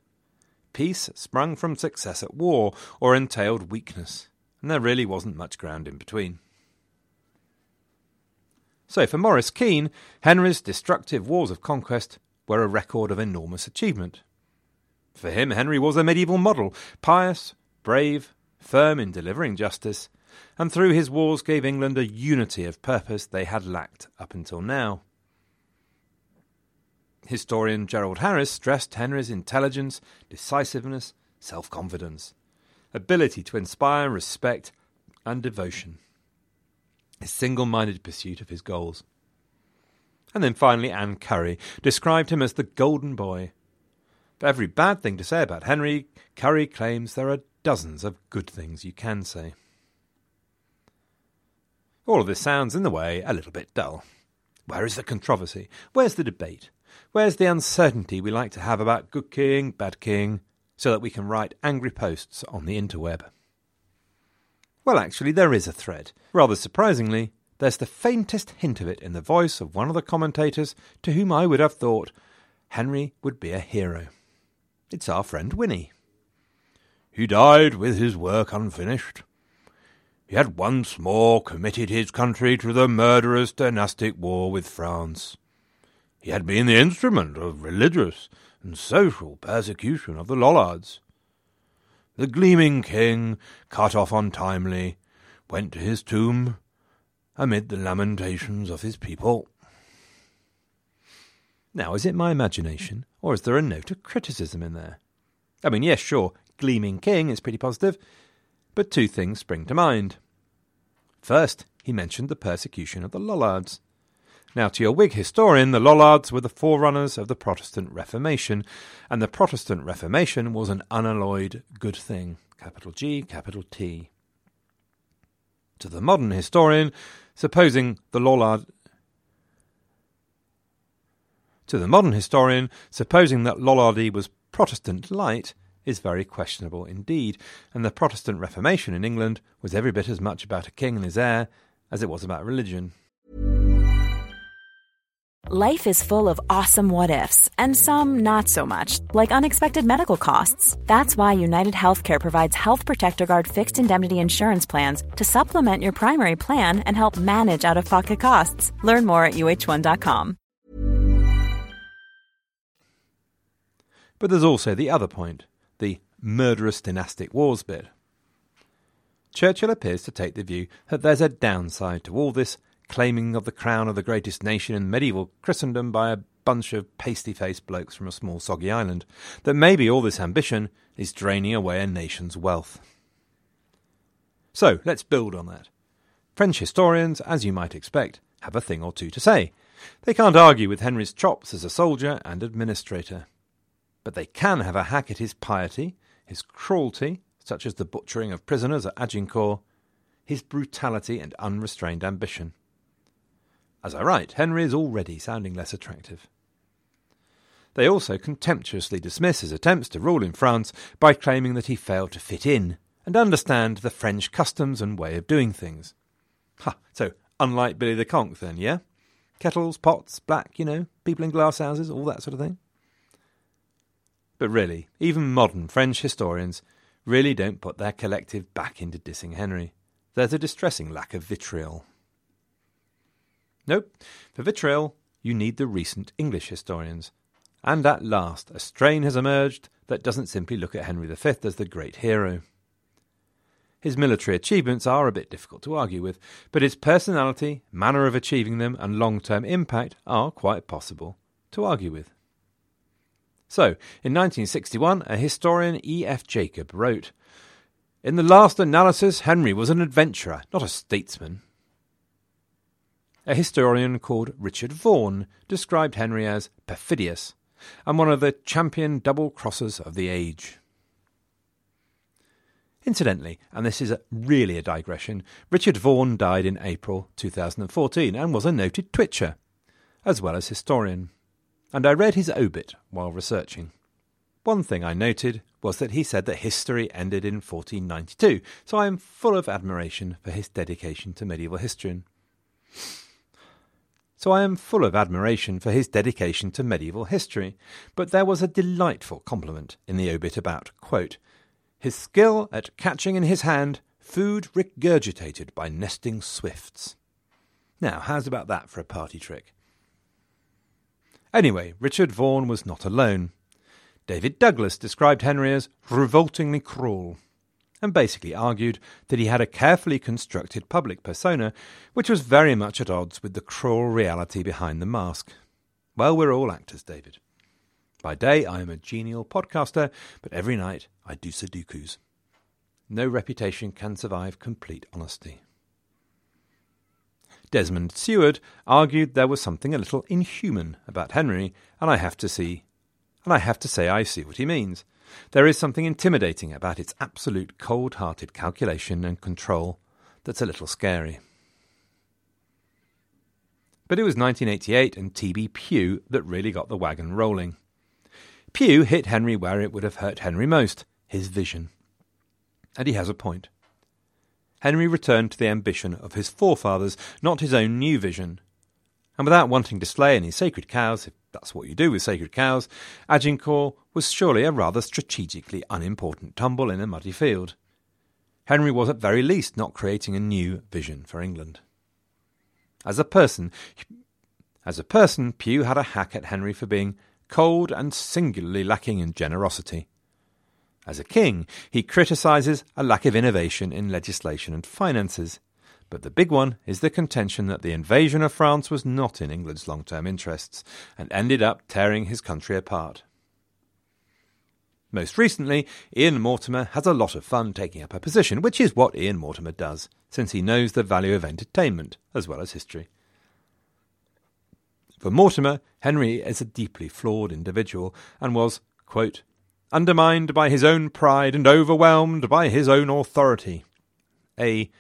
Peace 0.79 1.11
sprung 1.17 1.57
from 1.57 1.75
success 1.75 2.23
at 2.23 2.35
war 2.35 2.73
or 3.01 3.17
entailed 3.17 3.73
weakness, 3.73 4.29
and 4.63 4.71
there 4.71 4.79
really 4.79 5.05
wasn't 5.05 5.35
much 5.35 5.59
ground 5.59 5.89
in 5.89 5.97
between. 5.97 6.39
So, 8.87 9.05
for 9.05 9.19
Maurice 9.19 9.51
Keen, 9.51 9.91
Henry's 10.21 10.61
destructive 10.61 11.27
wars 11.27 11.51
of 11.51 11.61
conquest 11.61 12.21
were 12.47 12.63
a 12.63 12.69
record 12.69 13.11
of 13.11 13.19
enormous 13.19 13.67
achievement. 13.67 14.23
For 15.15 15.33
him, 15.33 15.51
Henry 15.51 15.81
was 15.81 15.97
a 15.97 16.05
medieval 16.05 16.39
model, 16.39 16.73
pious, 17.03 17.57
brave, 17.83 18.33
firm 18.61 19.01
in 19.01 19.11
delivering 19.11 19.57
justice, 19.57 20.09
and 20.59 20.71
through 20.71 20.93
his 20.93 21.11
wars 21.11 21.43
gave 21.43 21.65
England 21.65 21.99
a 21.99 22.07
unity 22.07 22.65
of 22.65 22.83
purpose 22.83 23.27
they 23.27 23.47
had 23.47 23.67
lacked 23.67 24.07
up 24.21 24.33
until 24.33 24.63
now. 24.63 25.03
Historian 27.29 27.87
Gerald 27.87 28.21
Harriss 28.21 28.51
stressed 28.51 28.95
Henry's 28.95 29.29
intelligence, 29.29 30.01
decisiveness, 30.31 31.13
self 31.39 31.69
confidence, 31.69 32.33
ability 32.95 33.43
to 33.43 33.59
inspire 33.59 34.09
respect 34.09 34.73
and 35.27 35.43
devotion, 35.43 35.99
his 37.21 37.31
single 37.31 37.67
minded 37.67 38.03
pursuit 38.03 38.41
of 38.41 38.49
his 38.49 38.63
goals. 38.63 39.05
And 40.35 40.43
then 40.43 40.55
finally, 40.55 40.91
Anne 40.91 41.17
Curry 41.17 41.59
described 41.83 42.31
him 42.31 42.41
as 42.41 42.55
the 42.55 42.63
golden 42.63 43.15
boy. 43.15 43.53
For 44.39 44.47
every 44.47 44.67
bad 44.67 45.03
thing 45.03 45.19
to 45.19 45.25
say 45.25 45.43
about 45.43 45.65
Henry, 45.65 46.07
Curry 46.35 46.67
claims 46.67 47.13
there 47.13 47.29
are 47.29 47.41
dozens 47.63 48.05
of 48.05 48.17
good 48.31 48.49
things 48.49 48.87
you 48.87 48.93
can 48.93 49.23
say. 49.23 49.53
All 52.07 52.23
of 52.23 52.27
this 52.27 52.41
sounds, 52.41 52.75
in 52.75 52.85
the 52.85 52.91
way, 52.91 53.23
a 53.27 53.35
little 53.35 53.53
bit 53.53 53.75
dull. 53.75 54.03
Where 54.65 54.87
is 54.87 54.95
the 54.95 55.03
controversy? 55.03 55.69
Where's 55.93 56.15
the 56.15 56.25
debate? 56.25 56.71
Where's 57.13 57.37
the 57.37 57.47
uncertainty 57.47 58.21
we 58.21 58.31
like 58.31 58.51
to 58.53 58.61
have 58.61 58.81
about 58.81 59.11
good 59.11 59.31
king, 59.31 59.71
bad 59.71 59.99
king, 59.99 60.41
so 60.77 60.91
that 60.91 61.01
we 61.01 61.11
can 61.11 61.27
write 61.27 61.55
angry 61.63 61.91
posts 61.91 62.45
on 62.49 62.67
the 62.67 62.81
interweb? 62.81 63.23
Well, 64.85 64.99
actually, 64.99 65.33
there 65.33 65.55
is 65.55 65.67
a 65.67 65.73
thread. 65.73 66.13
Rather 66.35 66.55
surprisingly, 66.55 67.33
there's 67.59 67.79
the 67.79 67.87
faintest 67.87 68.51
hint 68.51 68.81
of 68.81 68.89
it 68.89 69.01
in 69.01 69.15
the 69.15 69.23
voice 69.23 69.61
of 69.61 69.75
one 69.75 69.89
of 69.89 69.95
the 69.95 70.03
commentators 70.03 70.75
to 71.03 71.13
whom 71.13 71.33
I 71.33 71.47
would 71.47 71.61
have 71.61 71.73
thought 71.73 72.13
Henry 72.69 73.15
would 73.23 73.41
be 73.41 73.53
a 73.53 73.59
hero. 73.59 74.09
It's 74.91 75.09
our 75.09 75.25
friend 75.25 75.55
Winnie. 75.55 75.93
He 77.11 77.27
died 77.27 77.75
with 77.75 77.99
his 77.99 78.17
work 78.17 78.53
unfinished. 78.53 79.23
He 80.27 80.37
had 80.37 80.59
once 80.59 80.99
more 80.99 81.43
committed 81.43 81.89
his 81.89 82.11
country 82.11 82.59
to 82.59 82.73
the 82.73 82.87
murderous 82.87 83.51
dynastic 83.51 84.15
war 84.19 84.53
with 84.53 84.69
France. 84.69 85.39
He 86.21 86.31
had 86.31 86.47
been 86.47 86.67
the 86.67 86.77
instrument 86.77 87.37
of 87.37 87.63
religious 87.63 88.29
and 88.63 88.77
social 88.77 89.37
persecution 89.37 90.19
of 90.19 90.27
the 90.27 90.37
Lollards. 90.37 91.01
The 92.17 92.27
gleaming 92.27 92.83
king, 92.83 93.39
cut 93.69 93.95
off 93.95 94.13
untimely, 94.13 94.97
went 95.49 95.73
to 95.73 95.79
his 95.79 96.03
tomb 96.03 96.57
amid 97.37 97.69
the 97.69 97.77
lamentations 97.77 98.69
of 98.69 98.83
his 98.83 98.97
people. 98.97 99.49
Now, 101.73 101.95
is 101.95 102.05
it 102.05 102.15
my 102.15 102.33
imagination, 102.33 103.05
or 103.23 103.35
is 103.35 103.43
there 103.43 103.57
a 103.57 103.63
note 103.63 103.93
of 103.93 104.03
criticism 104.03 104.63
in 104.63 104.73
there? 104.73 104.99
I 105.63 105.71
mean, 105.71 105.85
yes, 105.85 106.01
sure, 106.01 106.33
Gleaming 106.57 106.99
King 106.99 107.31
is 107.31 107.39
pretty 107.39 107.59
positive, 107.59 107.97
but 108.75 108.91
two 108.91 109.07
things 109.07 109.39
spring 109.39 109.65
to 109.67 109.75
mind. 109.75 110.17
First, 111.23 111.67
he 111.85 111.93
mentioned 111.93 112.29
the 112.29 112.37
persecution 112.37 113.05
of 113.05 113.13
the 113.13 113.21
Lollards. 113.21 113.81
Now, 114.59 114.67
to 114.71 114.83
your 114.83 114.91
Whig 114.91 115.13
historian, 115.13 115.71
the 115.71 115.79
Lollards 115.79 116.33
were 116.33 116.41
the 116.41 116.49
forerunners 116.49 117.17
of 117.17 117.29
the 117.29 117.37
Protestant 117.37 117.93
Reformation, 117.93 118.65
and 119.09 119.23
the 119.23 119.29
Protestant 119.29 119.85
Reformation 119.85 120.53
was 120.53 120.69
an 120.69 120.83
unalloyed 120.91 121.63
good 121.79 121.95
thing. 121.95 122.39
Capital 122.59 122.91
G, 122.91 123.23
capital 123.23 123.63
T. 123.71 124.11
To 125.79 125.89
the 125.89 126.01
modern 126.01 126.33
historian, 126.33 126.91
supposing 127.37 128.01
the 128.11 128.19
Lollard 128.19 128.67
to 131.69 131.79
the 131.79 131.87
modern 131.87 132.11
historian, 132.11 132.69
supposing 132.91 133.45
that 133.45 133.59
Lollardy 133.59 134.13
was 134.13 134.29
Protestant 134.51 135.13
light 135.13 135.55
is 135.87 136.01
very 136.01 136.25
questionable 136.25 136.85
indeed, 136.85 137.39
and 137.73 137.85
the 137.85 137.93
Protestant 137.93 138.41
Reformation 138.41 138.93
in 138.93 139.05
England 139.05 139.41
was 139.63 139.73
every 139.73 139.93
bit 139.93 140.09
as 140.09 140.21
much 140.21 140.43
about 140.43 140.67
a 140.67 140.73
king 140.73 140.97
and 140.97 141.05
his 141.05 141.17
heir 141.17 141.47
as 141.93 142.03
it 142.03 142.11
was 142.11 142.25
about 142.25 142.45
religion. 142.45 142.91
Life 145.51 145.87
is 145.87 146.03
full 146.03 146.29
of 146.29 146.39
awesome 146.51 146.91
what 146.91 147.09
ifs, 147.09 147.49
and 147.57 147.75
some 147.75 148.19
not 148.19 148.49
so 148.49 148.67
much, 148.67 149.01
like 149.15 149.33
unexpected 149.33 149.83
medical 149.83 150.19
costs. 150.19 150.77
That's 150.85 151.17
why 151.17 151.33
United 151.33 151.73
Healthcare 151.73 152.21
provides 152.21 152.55
Health 152.55 152.85
Protector 152.85 153.25
Guard 153.25 153.49
fixed 153.49 153.79
indemnity 153.79 154.19
insurance 154.19 154.67
plans 154.67 155.03
to 155.17 155.25
supplement 155.25 155.83
your 155.83 155.93
primary 155.93 156.37
plan 156.37 156.81
and 156.81 156.95
help 156.95 157.17
manage 157.17 157.65
out 157.65 157.79
of 157.79 157.87
pocket 157.87 158.21
costs. 158.21 158.73
Learn 158.83 159.07
more 159.07 159.25
at 159.25 159.35
uh1.com. 159.35 160.37
But 164.19 164.29
there's 164.29 164.45
also 164.45 164.75
the 164.75 164.91
other 164.91 165.09
point 165.09 165.47
the 165.79 165.99
murderous 166.21 166.83
dynastic 166.83 167.33
wars 167.33 167.63
bit. 167.63 167.87
Churchill 169.33 169.71
appears 169.71 170.03
to 170.03 170.11
take 170.11 170.35
the 170.35 170.43
view 170.43 170.67
that 170.91 171.01
there's 171.01 171.23
a 171.23 171.31
downside 171.31 172.05
to 172.05 172.15
all 172.15 172.33
this 172.33 172.59
claiming 172.89 173.37
of 173.37 173.45
the 173.45 173.53
crown 173.53 173.89
of 173.89 173.95
the 173.95 174.03
greatest 174.03 174.43
nation 174.43 174.75
in 174.75 174.91
medieval 174.91 175.31
Christendom 175.43 175.93
by 175.93 176.11
a 176.11 176.19
bunch 176.45 176.73
of 176.73 176.97
pasty 176.99 177.33
faced 177.33 177.67
blokes 177.67 177.95
from 177.95 178.09
a 178.09 178.13
small 178.13 178.41
soggy 178.41 178.71
island, 178.71 179.05
that 179.45 179.55
maybe 179.55 179.89
all 179.89 180.03
this 180.03 180.21
ambition 180.21 180.71
is 180.97 181.13
draining 181.13 181.55
away 181.55 181.81
a 181.81 181.87
nation's 181.87 182.37
wealth. 182.37 182.81
So 184.53 184.81
let's 184.85 185.03
build 185.03 185.35
on 185.35 185.47
that. 185.47 185.69
French 186.35 186.59
historians, 186.59 187.21
as 187.21 187.45
you 187.45 187.53
might 187.53 187.75
expect, 187.75 188.21
have 188.41 188.57
a 188.57 188.61
thing 188.61 188.83
or 188.83 188.93
two 188.93 189.11
to 189.11 189.21
say. 189.21 189.53
They 190.03 190.15
can't 190.15 190.37
argue 190.37 190.69
with 190.69 190.81
Henry's 190.81 191.13
chops 191.13 191.53
as 191.55 191.65
a 191.65 191.71
soldier 191.71 192.21
and 192.25 192.43
administrator 192.43 193.27
but 194.09 194.15
they 194.15 194.25
can 194.25 194.61
have 194.61 194.75
a 194.75 194.85
hack 194.85 195.11
at 195.11 195.19
his 195.19 195.35
piety, 195.35 195.95
his 196.25 196.41
cruelty, 196.41 197.21
such 197.45 197.67
as 197.67 197.75
the 197.75 197.85
butchering 197.85 198.33
of 198.33 198.47
prisoners 198.47 198.87
at 198.87 198.95
Agincourt, 198.97 199.61
his 200.25 200.43
brutality 200.43 201.21
and 201.21 201.35
unrestrained 201.39 202.03
ambition. 202.03 202.55
As 203.83 203.95
I 203.95 204.03
write, 204.03 204.33
Henry 204.33 204.65
is 204.65 204.75
already 204.75 205.19
sounding 205.19 205.55
less 205.55 205.73
attractive. 205.73 206.29
They 207.75 207.89
also 207.89 208.19
contemptuously 208.19 208.99
dismiss 208.99 209.41
his 209.41 209.53
attempts 209.53 209.89
to 209.91 210.01
rule 210.01 210.25
in 210.25 210.33
France 210.33 210.73
by 210.99 211.15
claiming 211.15 211.55
that 211.55 211.67
he 211.67 211.77
failed 211.77 212.13
to 212.13 212.21
fit 212.21 212.45
in 212.45 212.77
and 213.07 213.17
understand 213.17 213.79
the 213.79 213.91
French 213.91 214.33
customs 214.33 214.83
and 214.83 214.99
way 214.99 215.17
of 215.17 215.27
doing 215.27 215.53
things. 215.53 215.95
Ha, 216.61 216.77
so 216.93 217.13
unlike 217.39 217.79
Billy 217.79 217.95
the 217.95 218.05
Conk 218.05 218.41
then, 218.41 218.57
yeah? 218.57 218.79
Kettles, 219.39 219.79
pots, 219.79 220.19
black, 220.19 220.59
you 220.59 220.65
know, 220.65 220.87
people 221.05 221.25
in 221.25 221.31
glass 221.31 221.59
houses, 221.59 221.89
all 221.89 222.05
that 222.07 222.23
sort 222.23 222.35
of 222.35 222.41
thing. 222.41 222.59
But 224.39 224.51
really, 224.51 224.89
even 224.99 225.33
modern 225.33 225.69
French 225.69 226.03
historians 226.03 226.63
really 227.05 227.35
don't 227.35 227.61
put 227.61 227.79
their 227.79 227.93
collective 227.93 228.53
back 228.55 228.83
into 228.83 228.99
dissing 228.99 229.35
Henry. 229.35 229.73
There's 230.15 230.33
a 230.33 230.39
distressing 230.39 230.91
lack 230.91 231.15
of 231.15 231.23
vitriol. 231.25 231.85
Nope, 233.69 233.93
for 234.33 234.43
vitriol, 234.43 234.97
you 235.21 235.35
need 235.35 235.59
the 235.59 235.67
recent 235.67 236.13
English 236.17 236.49
historians. 236.49 237.13
And 237.63 237.85
at 237.85 238.03
last, 238.03 238.51
a 238.51 238.59
strain 238.59 239.03
has 239.03 239.15
emerged 239.15 239.69
that 239.89 240.03
doesn't 240.03 240.29
simply 240.29 240.57
look 240.57 240.75
at 240.75 240.87
Henry 240.87 241.07
V 241.07 241.35
as 241.45 241.57
the 241.57 241.67
great 241.67 241.97
hero. 241.97 242.41
His 243.79 243.99
military 243.99 244.35
achievements 244.37 244.87
are 244.87 245.07
a 245.07 245.13
bit 245.13 245.31
difficult 245.31 245.61
to 245.63 245.75
argue 245.75 246.01
with, 246.01 246.19
but 246.51 246.63
his 246.63 246.77
personality, 246.77 247.63
manner 247.71 248.07
of 248.07 248.15
achieving 248.15 248.57
them, 248.57 248.75
and 248.81 248.99
long 248.99 249.21
term 249.21 249.45
impact 249.45 249.97
are 250.07 250.31
quite 250.31 250.67
possible 250.67 251.19
to 251.51 251.65
argue 251.65 251.93
with. 251.93 252.11
So, 253.49 253.65
in 254.03 254.15
1961, 254.15 255.03
a 255.05 255.19
historian, 255.19 255.79
E.F. 255.87 256.27
Jacob, 256.27 256.73
wrote 256.73 257.13
In 258.03 258.17
the 258.17 258.23
last 258.23 258.59
analysis, 258.59 259.21
Henry 259.21 259.53
was 259.53 259.69
an 259.69 259.83
adventurer, 259.83 260.43
not 260.55 260.63
a 260.63 260.69
statesman. 260.69 261.43
A 263.29 263.35
historian 263.35 263.99
called 263.99 264.33
Richard 264.39 264.73
Vaughan 264.73 265.27
described 265.49 265.97
Henry 265.97 266.27
as 266.27 266.49
perfidious 266.67 267.35
and 267.85 267.99
one 267.99 268.11
of 268.11 268.21
the 268.21 268.33
champion 268.33 269.01
double 269.01 269.31
crossers 269.31 269.79
of 269.81 269.95
the 269.95 270.09
age. 270.09 270.61
Incidentally, 272.87 273.39
and 273.53 273.67
this 273.67 273.83
is 273.83 273.91
a, 273.91 274.01
really 274.11 274.57
a 274.57 274.63
digression, 274.63 275.23
Richard 275.51 275.77
Vaughan 275.77 276.17
died 276.17 276.47
in 276.47 276.59
April 276.63 277.11
2014 277.17 278.15
and 278.15 278.33
was 278.33 278.47
a 278.47 278.51
noted 278.51 278.95
twitcher, 278.95 279.37
as 280.07 280.23
well 280.23 280.35
as 280.35 280.49
historian. 280.49 281.11
And 281.71 281.85
I 281.85 281.93
read 281.93 282.15
his 282.15 282.31
obit 282.31 282.77
while 282.89 283.13
researching. 283.13 283.73
One 284.45 284.63
thing 284.63 284.83
I 284.83 284.95
noted 284.95 285.43
was 285.61 285.77
that 285.81 285.91
he 285.91 286.03
said 286.03 286.25
that 286.25 286.37
history 286.37 286.91
ended 286.95 287.27
in 287.27 287.43
1492, 287.43 288.41
so 288.65 288.79
I 288.79 288.87
am 288.87 288.97
full 288.97 289.37
of 289.37 289.51
admiration 289.51 290.17
for 290.23 290.31
his 290.31 290.49
dedication 290.49 291.13
to 291.13 291.27
medieval 291.27 291.59
history. 291.59 292.05
So 294.19 294.33
I 294.33 294.43
am 294.43 294.57
full 294.57 294.85
of 294.85 294.97
admiration 294.97 295.61
for 295.61 295.71
his 295.71 295.87
dedication 295.87 296.51
to 296.51 296.65
medieval 296.65 297.05
history, 297.05 297.57
but 297.95 298.11
there 298.11 298.25
was 298.25 298.43
a 298.43 298.49
delightful 298.49 299.21
compliment 299.21 299.77
in 299.87 299.97
the 299.97 300.11
obit 300.11 300.37
about, 300.37 300.73
quote, 300.81 301.19
his 301.79 301.95
skill 301.95 302.49
at 302.51 302.77
catching 302.77 303.15
in 303.15 303.23
his 303.23 303.43
hand 303.43 303.79
food 304.01 304.49
regurgitated 304.57 305.55
by 305.55 305.69
nesting 305.69 306.21
swifts. 306.21 306.97
Now, 307.81 308.01
how's 308.01 308.27
about 308.27 308.49
that 308.49 308.69
for 308.69 308.81
a 308.81 308.85
party 308.85 309.21
trick? 309.21 309.55
Anyway, 311.33 311.75
Richard 311.79 312.11
Vaughan 312.11 312.49
was 312.49 312.67
not 312.67 312.85
alone. 312.85 313.31
David 314.09 314.41
Douglas 314.41 314.77
described 314.79 315.23
Henry 315.23 315.53
as 315.53 315.69
revoltingly 315.91 316.59
cruel, 316.59 317.19
and 317.81 317.93
basically 317.95 318.35
argued 318.35 318.79
that 319.09 319.19
he 319.19 319.27
had 319.27 319.41
a 319.41 319.47
carefully 319.47 319.99
constructed 319.99 320.69
public 320.69 321.03
persona 321.03 321.53
which 321.95 322.11
was 322.11 322.21
very 322.21 322.55
much 322.55 322.81
at 322.81 322.91
odds 322.91 323.23
with 323.23 323.35
the 323.35 323.41
cruel 323.41 323.89
reality 323.89 324.43
behind 324.43 324.83
the 324.83 324.87
mask. 324.87 325.33
Well, 325.97 326.17
we're 326.17 326.33
all 326.33 326.53
actors, 326.53 326.83
David. 326.83 327.19
By 328.03 328.15
day, 328.15 328.47
I 328.47 328.61
am 328.61 328.71
a 328.71 328.77
genial 328.77 329.25
podcaster, 329.25 329.91
but 330.23 330.33
every 330.33 330.57
night 330.57 330.87
I 331.05 331.17
do 331.17 331.31
Sudokus. 331.31 331.99
No 332.89 333.07
reputation 333.09 333.73
can 333.73 333.97
survive 333.97 334.39
complete 334.39 334.87
honesty. 334.93 335.41
Desmond 337.51 337.93
Seward 337.93 338.41
argued 338.67 339.15
there 339.15 339.27
was 339.27 339.41
something 339.41 339.75
a 339.75 339.79
little 339.79 340.05
inhuman 340.09 340.77
about 340.87 341.13
Henry, 341.13 341.55
and 341.81 341.91
I 341.91 341.97
have 341.97 342.17
to 342.19 342.29
see, 342.29 342.65
and 343.25 343.33
I 343.33 343.39
have 343.39 343.59
to 343.61 343.69
say 343.69 343.89
I 343.89 344.03
see 344.03 344.23
what 344.23 344.37
he 344.37 344.47
means. 344.47 344.85
There 345.31 345.47
is 345.47 345.59
something 345.59 345.85
intimidating 345.85 346.53
about 346.53 346.79
its 346.79 346.95
absolute 347.01 347.59
cold-hearted 347.59 348.33
calculation 348.33 349.05
and 349.05 349.21
control 349.21 349.79
that's 350.25 350.43
a 350.43 350.47
little 350.47 350.67
scary. 350.67 351.21
But 353.89 353.99
it 353.99 354.03
was 354.03 354.17
1988 354.17 354.97
and 354.97 355.15
T.B. 355.15 355.49
Pugh 355.49 356.03
that 356.11 356.23
really 356.23 356.53
got 356.53 356.69
the 356.69 356.77
wagon 356.77 357.15
rolling. 357.15 357.57
Pugh 358.53 358.83
hit 358.83 359.07
Henry 359.07 359.37
where 359.37 359.61
it 359.61 359.73
would 359.73 359.83
have 359.83 359.97
hurt 359.97 360.19
Henry 360.19 360.47
most 360.47 360.85
his 361.07 361.29
vision. 361.29 361.71
And 362.77 362.87
he 362.87 362.95
has 362.95 363.09
a 363.09 363.15
point. 363.15 363.49
Henry 364.61 364.87
returned 364.87 365.31
to 365.31 365.39
the 365.39 365.47
ambition 365.47 365.95
of 365.95 366.15
his 366.15 366.29
forefathers, 366.29 366.97
not 367.23 367.41
his 367.41 367.55
own 367.55 367.79
new 367.79 367.99
vision. 367.99 368.41
And 369.17 369.25
without 369.25 369.49
wanting 369.49 369.81
to 369.81 369.87
slay 369.87 370.17
any 370.17 370.31
sacred 370.31 370.69
cows, 370.69 371.07
if 371.07 371.15
that's 371.41 371.55
what 371.55 371.69
you 371.69 371.75
do 371.75 371.93
with 371.93 372.03
sacred 372.03 372.33
cows, 372.33 372.69
Agincourt 373.09 373.75
was 373.95 374.11
surely 374.11 374.43
a 374.43 374.51
rather 374.51 374.81
strategically 374.81 375.63
unimportant 375.71 376.35
tumble 376.35 376.71
in 376.71 376.81
a 376.81 376.87
muddy 376.87 377.13
field. 377.13 377.55
Henry 378.47 378.73
was 378.73 378.89
at 378.89 378.97
very 378.97 379.23
least 379.23 379.57
not 379.57 379.73
creating 379.73 380.17
a 380.17 380.21
new 380.21 380.63
vision 380.73 381.05
for 381.05 381.21
England. 381.21 381.61
As 382.85 382.99
a 382.99 383.05
person, 383.05 383.53
as 384.67 384.79
a 384.79 384.85
person, 384.85 385.33
Pugh 385.33 385.63
had 385.63 385.79
a 385.79 385.83
hack 385.83 386.17
at 386.17 386.25
Henry 386.27 386.53
for 386.53 386.67
being 386.67 386.97
cold 387.29 387.71
and 387.71 387.95
singularly 387.95 388.65
lacking 388.65 388.99
in 388.99 389.13
generosity. 389.13 389.87
As 390.87 390.99
a 390.99 391.05
king, 391.05 391.47
he 391.71 391.83
criticises 391.83 392.65
a 392.77 392.83
lack 392.83 393.05
of 393.05 393.15
innovation 393.15 393.73
in 393.73 393.91
legislation 393.91 394.55
and 394.55 394.67
finances. 394.67 395.39
But 395.91 396.03
the 396.03 396.11
big 396.11 396.31
one 396.31 396.57
is 396.67 396.81
the 396.81 396.91
contention 396.91 397.47
that 397.47 397.63
the 397.63 397.73
invasion 397.73 398.23
of 398.23 398.33
France 398.33 398.71
was 398.71 398.85
not 398.85 399.23
in 399.23 399.31
England's 399.31 399.67
long 399.67 399.85
term 399.85 400.07
interests 400.07 400.63
and 400.99 401.11
ended 401.13 401.43
up 401.43 401.63
tearing 401.69 402.07
his 402.07 402.21
country 402.21 402.57
apart. 402.57 403.03
Most 404.91 405.19
recently, 405.19 405.67
Ian 405.97 406.21
Mortimer 406.21 406.65
has 406.73 406.87
a 406.87 406.95
lot 406.95 407.15
of 407.15 407.25
fun 407.25 407.53
taking 407.53 407.83
up 407.83 407.93
a 407.93 408.01
position, 408.01 408.41
which 408.41 408.61
is 408.61 408.75
what 408.75 408.97
Ian 408.97 409.19
Mortimer 409.19 409.53
does, 409.53 409.89
since 410.09 410.33
he 410.33 410.41
knows 410.41 410.73
the 410.73 410.83
value 410.83 411.15
of 411.15 411.25
entertainment 411.25 411.99
as 412.15 412.27
well 412.27 412.41
as 412.41 412.53
history. 412.53 412.89
For 414.99 415.11
Mortimer, 415.11 415.61
Henry 415.81 416.17
is 416.17 416.41
a 416.41 416.47
deeply 416.47 416.89
flawed 416.89 417.33
individual 417.33 417.95
and 418.21 418.35
was, 418.35 418.61
quote, 418.87 419.23
undermined 419.71 420.33
by 420.33 420.49
his 420.49 420.65
own 420.65 420.89
pride 420.91 421.35
and 421.35 421.47
overwhelmed 421.47 422.29
by 422.29 422.49
his 422.49 422.69
own 422.69 422.89
authority. 422.89 423.65
A 424.41 424.71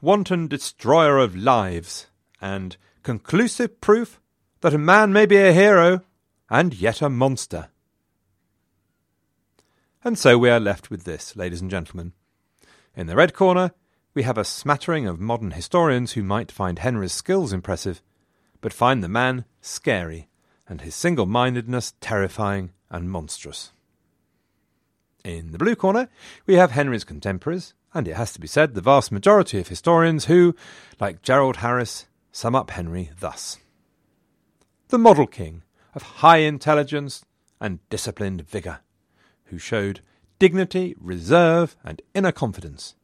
wanton 0.00 0.48
destroyer 0.48 1.18
of 1.18 1.36
lives, 1.36 2.06
and 2.40 2.76
conclusive 3.02 3.80
proof 3.80 4.20
that 4.60 4.74
a 4.74 4.78
man 4.78 5.12
may 5.12 5.26
be 5.26 5.36
a 5.36 5.52
hero 5.52 6.02
and 6.50 6.74
yet 6.74 7.02
a 7.02 7.08
monster. 7.08 7.68
And 10.04 10.18
so 10.18 10.38
we 10.38 10.50
are 10.50 10.60
left 10.60 10.90
with 10.90 11.04
this, 11.04 11.36
ladies 11.36 11.60
and 11.60 11.70
gentlemen. 11.70 12.12
In 12.94 13.06
the 13.06 13.16
red 13.16 13.34
corner, 13.34 13.72
we 14.14 14.22
have 14.22 14.38
a 14.38 14.44
smattering 14.44 15.06
of 15.06 15.20
modern 15.20 15.52
historians 15.52 16.12
who 16.12 16.22
might 16.22 16.50
find 16.50 16.78
Henry's 16.78 17.12
skills 17.12 17.52
impressive, 17.52 18.02
but 18.60 18.72
find 18.72 19.02
the 19.02 19.08
man 19.08 19.44
scary 19.60 20.28
and 20.68 20.80
his 20.80 20.94
single 20.94 21.26
mindedness 21.26 21.94
terrifying 22.00 22.72
and 22.90 23.10
monstrous. 23.10 23.72
In 25.24 25.52
the 25.52 25.58
blue 25.58 25.76
corner, 25.76 26.08
we 26.46 26.54
have 26.54 26.70
Henry's 26.70 27.04
contemporaries, 27.04 27.74
and 27.94 28.06
it 28.06 28.16
has 28.16 28.32
to 28.32 28.40
be 28.40 28.46
said, 28.46 28.74
the 28.74 28.80
vast 28.80 29.10
majority 29.10 29.58
of 29.58 29.68
historians 29.68 30.26
who, 30.26 30.54
like 31.00 31.22
Gerald 31.22 31.56
Harriss, 31.56 32.06
sum 32.32 32.54
up 32.54 32.70
Henry 32.70 33.10
thus 33.18 33.58
The 34.88 34.98
model 34.98 35.26
king 35.26 35.62
of 35.94 36.02
high 36.02 36.38
intelligence 36.38 37.24
and 37.60 37.80
disciplined 37.88 38.46
vigour, 38.48 38.80
who 39.46 39.58
showed 39.58 40.00
dignity, 40.38 40.94
reserve, 41.00 41.76
and 41.84 42.02
inner 42.14 42.32
confidence, 42.32 42.94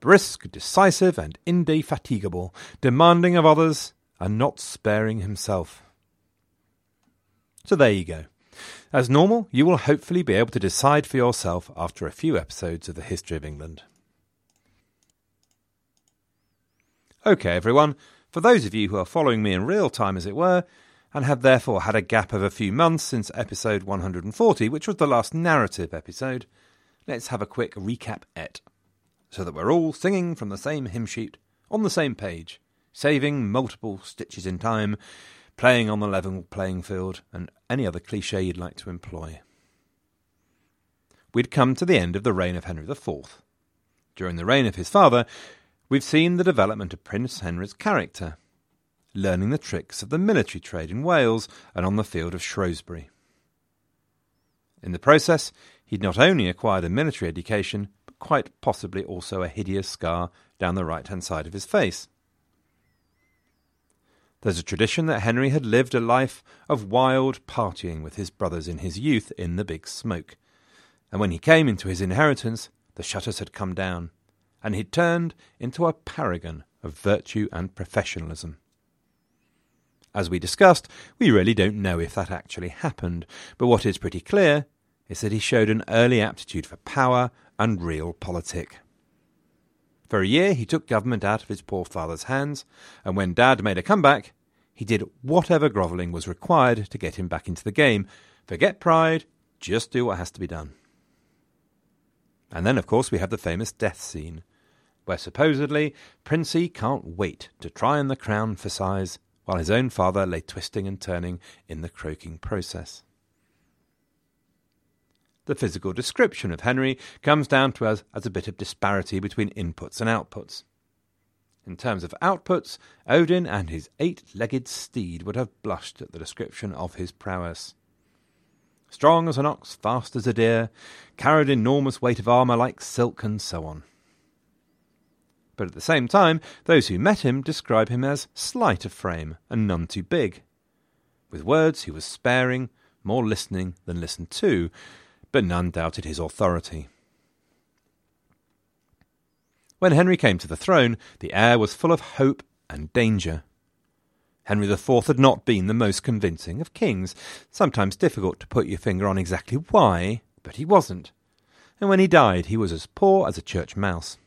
brisk, 0.00 0.50
decisive, 0.50 1.18
and 1.18 1.38
indefatigable, 1.46 2.54
demanding 2.80 3.36
of 3.36 3.46
others, 3.46 3.94
and 4.20 4.36
not 4.36 4.60
sparing 4.60 5.20
himself. 5.20 5.82
So 7.64 7.76
there 7.76 7.92
you 7.92 8.04
go. 8.04 8.24
As 8.92 9.08
normal, 9.08 9.48
you 9.50 9.66
will 9.66 9.76
hopefully 9.76 10.22
be 10.22 10.34
able 10.34 10.50
to 10.50 10.58
decide 10.58 11.06
for 11.06 11.16
yourself 11.16 11.70
after 11.76 12.06
a 12.06 12.12
few 12.12 12.36
episodes 12.36 12.88
of 12.88 12.94
the 12.94 13.02
History 13.02 13.36
of 13.36 13.44
England. 13.44 13.82
Okay, 17.26 17.56
everyone, 17.56 17.96
for 18.30 18.40
those 18.40 18.64
of 18.64 18.74
you 18.74 18.88
who 18.88 18.96
are 18.96 19.04
following 19.04 19.42
me 19.42 19.52
in 19.52 19.66
real 19.66 19.90
time, 19.90 20.16
as 20.16 20.24
it 20.24 20.36
were, 20.36 20.62
and 21.12 21.24
have 21.24 21.42
therefore 21.42 21.82
had 21.82 21.96
a 21.96 22.00
gap 22.00 22.32
of 22.32 22.44
a 22.44 22.50
few 22.50 22.72
months 22.72 23.02
since 23.02 23.28
episode 23.34 23.82
140, 23.82 24.68
which 24.68 24.86
was 24.86 24.96
the 24.96 25.06
last 25.06 25.34
narrative 25.34 25.92
episode, 25.92 26.46
let's 27.08 27.26
have 27.26 27.42
a 27.42 27.46
quick 27.46 27.74
recap 27.74 28.22
et, 28.36 28.60
so 29.30 29.42
that 29.42 29.52
we're 29.52 29.72
all 29.72 29.92
singing 29.92 30.36
from 30.36 30.48
the 30.48 30.56
same 30.56 30.86
hymn 30.86 31.06
sheet, 31.06 31.38
on 31.72 31.82
the 31.82 31.90
same 31.90 32.14
page, 32.14 32.60
saving 32.92 33.50
multiple 33.50 33.98
stitches 34.04 34.46
in 34.46 34.56
time, 34.56 34.96
playing 35.56 35.90
on 35.90 35.98
the 35.98 36.06
level 36.06 36.42
playing 36.50 36.82
field, 36.82 37.22
and 37.32 37.50
any 37.68 37.84
other 37.84 38.00
cliche 38.00 38.42
you'd 38.42 38.56
like 38.56 38.76
to 38.76 38.90
employ. 38.90 39.40
We'd 41.34 41.50
come 41.50 41.74
to 41.74 41.84
the 41.84 41.98
end 41.98 42.14
of 42.14 42.22
the 42.22 42.32
reign 42.32 42.54
of 42.54 42.64
Henry 42.64 42.88
IV. 42.88 43.42
During 44.14 44.36
the 44.36 44.46
reign 44.46 44.66
of 44.66 44.76
his 44.76 44.88
father, 44.88 45.26
we've 45.88 46.04
seen 46.04 46.36
the 46.36 46.44
development 46.44 46.92
of 46.92 47.04
Prince 47.04 47.40
Henry's 47.40 47.72
character, 47.72 48.36
learning 49.14 49.50
the 49.50 49.58
tricks 49.58 50.02
of 50.02 50.10
the 50.10 50.18
military 50.18 50.60
trade 50.60 50.90
in 50.90 51.02
Wales 51.02 51.48
and 51.74 51.86
on 51.86 51.96
the 51.96 52.04
field 52.04 52.34
of 52.34 52.42
Shrewsbury. 52.42 53.10
In 54.82 54.92
the 54.92 54.98
process, 54.98 55.52
he'd 55.84 56.02
not 56.02 56.18
only 56.18 56.48
acquired 56.48 56.84
a 56.84 56.90
military 56.90 57.28
education, 57.28 57.88
but 58.06 58.18
quite 58.18 58.60
possibly 58.60 59.04
also 59.04 59.42
a 59.42 59.48
hideous 59.48 59.88
scar 59.88 60.30
down 60.58 60.74
the 60.74 60.84
right 60.84 61.06
hand 61.06 61.24
side 61.24 61.46
of 61.46 61.52
his 61.52 61.64
face. 61.64 62.08
There's 64.42 64.58
a 64.58 64.62
tradition 64.62 65.06
that 65.06 65.20
Henry 65.20 65.48
had 65.48 65.66
lived 65.66 65.94
a 65.94 66.00
life 66.00 66.44
of 66.68 66.92
wild 66.92 67.44
partying 67.46 68.04
with 68.04 68.14
his 68.14 68.30
brothers 68.30 68.68
in 68.68 68.78
his 68.78 68.98
youth 68.98 69.32
in 69.36 69.56
the 69.56 69.64
Big 69.64 69.88
Smoke, 69.88 70.36
and 71.10 71.20
when 71.20 71.32
he 71.32 71.38
came 71.38 71.66
into 71.66 71.88
his 71.88 72.00
inheritance, 72.00 72.68
the 72.94 73.02
shutters 73.02 73.40
had 73.40 73.52
come 73.52 73.74
down, 73.74 74.10
and 74.62 74.74
he'd 74.74 74.92
turned 74.92 75.34
into 75.58 75.86
a 75.86 75.92
paragon 75.92 76.64
of 76.82 76.98
virtue 76.98 77.48
and 77.52 77.74
professionalism. 77.74 78.58
As 80.14 80.30
we 80.30 80.38
discussed, 80.38 80.88
we 81.18 81.30
really 81.30 81.54
don't 81.54 81.82
know 81.82 81.98
if 81.98 82.14
that 82.14 82.30
actually 82.30 82.68
happened, 82.68 83.26
but 83.56 83.66
what 83.66 83.86
is 83.86 83.98
pretty 83.98 84.20
clear 84.20 84.66
is 85.08 85.20
that 85.20 85.32
he 85.32 85.38
showed 85.38 85.70
an 85.70 85.84
early 85.88 86.20
aptitude 86.20 86.66
for 86.66 86.76
power 86.78 87.30
and 87.58 87.80
realpolitik. 87.80 88.72
For 90.08 90.20
a 90.20 90.26
year 90.26 90.54
he 90.54 90.64
took 90.64 90.86
government 90.86 91.24
out 91.24 91.42
of 91.42 91.48
his 91.48 91.62
poor 91.62 91.84
father's 91.84 92.24
hands, 92.24 92.64
and 93.04 93.16
when 93.16 93.34
Dad 93.34 93.62
made 93.62 93.78
a 93.78 93.82
comeback, 93.82 94.32
he 94.74 94.84
did 94.84 95.04
whatever 95.22 95.68
grovelling 95.68 96.12
was 96.12 96.28
required 96.28 96.90
to 96.90 96.98
get 96.98 97.16
him 97.16 97.28
back 97.28 97.48
into 97.48 97.64
the 97.64 97.72
game. 97.72 98.06
Forget 98.46 98.80
pride, 98.80 99.24
just 99.60 99.90
do 99.90 100.06
what 100.06 100.18
has 100.18 100.30
to 100.30 100.40
be 100.40 100.46
done. 100.46 100.72
And 102.50 102.64
then, 102.64 102.78
of 102.78 102.86
course, 102.86 103.10
we 103.10 103.18
have 103.18 103.30
the 103.30 103.36
famous 103.36 103.72
death 103.72 104.00
scene, 104.00 104.42
where 105.08 105.18
supposedly 105.18 105.94
Princey 106.22 106.68
can't 106.68 107.16
wait 107.16 107.48
to 107.60 107.70
try 107.70 107.98
on 107.98 108.08
the 108.08 108.16
crown 108.16 108.54
for 108.54 108.68
size, 108.68 109.18
while 109.46 109.56
his 109.56 109.70
own 109.70 109.88
father 109.88 110.26
lay 110.26 110.42
twisting 110.42 110.86
and 110.86 111.00
turning 111.00 111.40
in 111.66 111.80
the 111.80 111.88
croaking 111.88 112.36
process. 112.36 113.02
The 115.46 115.54
physical 115.54 115.94
description 115.94 116.52
of 116.52 116.60
Henry 116.60 116.98
comes 117.22 117.48
down 117.48 117.72
to 117.72 117.86
us 117.86 118.04
as 118.14 118.26
a 118.26 118.30
bit 118.30 118.48
of 118.48 118.58
disparity 118.58 119.18
between 119.18 119.48
inputs 119.54 120.02
and 120.02 120.10
outputs. 120.10 120.64
In 121.66 121.78
terms 121.78 122.04
of 122.04 122.14
outputs, 122.20 122.76
Odin 123.06 123.46
and 123.46 123.70
his 123.70 123.88
eight 123.98 124.22
legged 124.34 124.68
steed 124.68 125.22
would 125.22 125.36
have 125.36 125.62
blushed 125.62 126.02
at 126.02 126.12
the 126.12 126.18
description 126.18 126.74
of 126.74 126.96
his 126.96 127.12
prowess. 127.12 127.74
Strong 128.90 129.28
as 129.28 129.38
an 129.38 129.46
ox, 129.46 129.74
fast 129.74 130.14
as 130.16 130.26
a 130.26 130.34
deer, 130.34 130.68
carried 131.16 131.48
enormous 131.48 132.02
weight 132.02 132.18
of 132.18 132.28
armour 132.28 132.56
like 132.56 132.82
silk, 132.82 133.22
and 133.22 133.40
so 133.40 133.64
on. 133.64 133.84
But 135.58 135.66
at 135.66 135.74
the 135.74 135.80
same 135.80 136.06
time, 136.06 136.40
those 136.66 136.86
who 136.86 137.00
met 137.00 137.24
him 137.24 137.42
describe 137.42 137.88
him 137.88 138.04
as 138.04 138.28
slight 138.32 138.84
of 138.84 138.92
frame 138.92 139.38
and 139.50 139.66
none 139.66 139.88
too 139.88 140.04
big. 140.04 140.42
With 141.32 141.42
words 141.42 141.82
he 141.82 141.90
was 141.90 142.04
sparing, 142.04 142.70
more 143.02 143.26
listening 143.26 143.74
than 143.84 144.00
listened 144.00 144.30
to, 144.30 144.70
but 145.32 145.44
none 145.44 145.72
doubted 145.72 146.04
his 146.04 146.20
authority. 146.20 146.86
When 149.80 149.90
Henry 149.90 150.16
came 150.16 150.38
to 150.38 150.46
the 150.46 150.56
throne, 150.56 150.96
the 151.18 151.34
air 151.34 151.58
was 151.58 151.74
full 151.74 151.90
of 151.90 152.00
hope 152.00 152.44
and 152.70 152.92
danger. 152.92 153.42
Henry 154.44 154.70
IV 154.70 155.08
had 155.08 155.18
not 155.18 155.44
been 155.44 155.66
the 155.66 155.74
most 155.74 156.04
convincing 156.04 156.60
of 156.60 156.72
kings, 156.72 157.16
sometimes 157.50 157.96
difficult 157.96 158.38
to 158.38 158.46
put 158.46 158.68
your 158.68 158.78
finger 158.78 159.08
on 159.08 159.18
exactly 159.18 159.58
why, 159.58 160.22
but 160.44 160.54
he 160.54 160.64
wasn't. 160.64 161.10
And 161.80 161.90
when 161.90 161.98
he 161.98 162.06
died, 162.06 162.46
he 162.46 162.56
was 162.56 162.70
as 162.70 162.86
poor 162.86 163.26
as 163.26 163.36
a 163.36 163.42
church 163.42 163.76
mouse. 163.76 164.18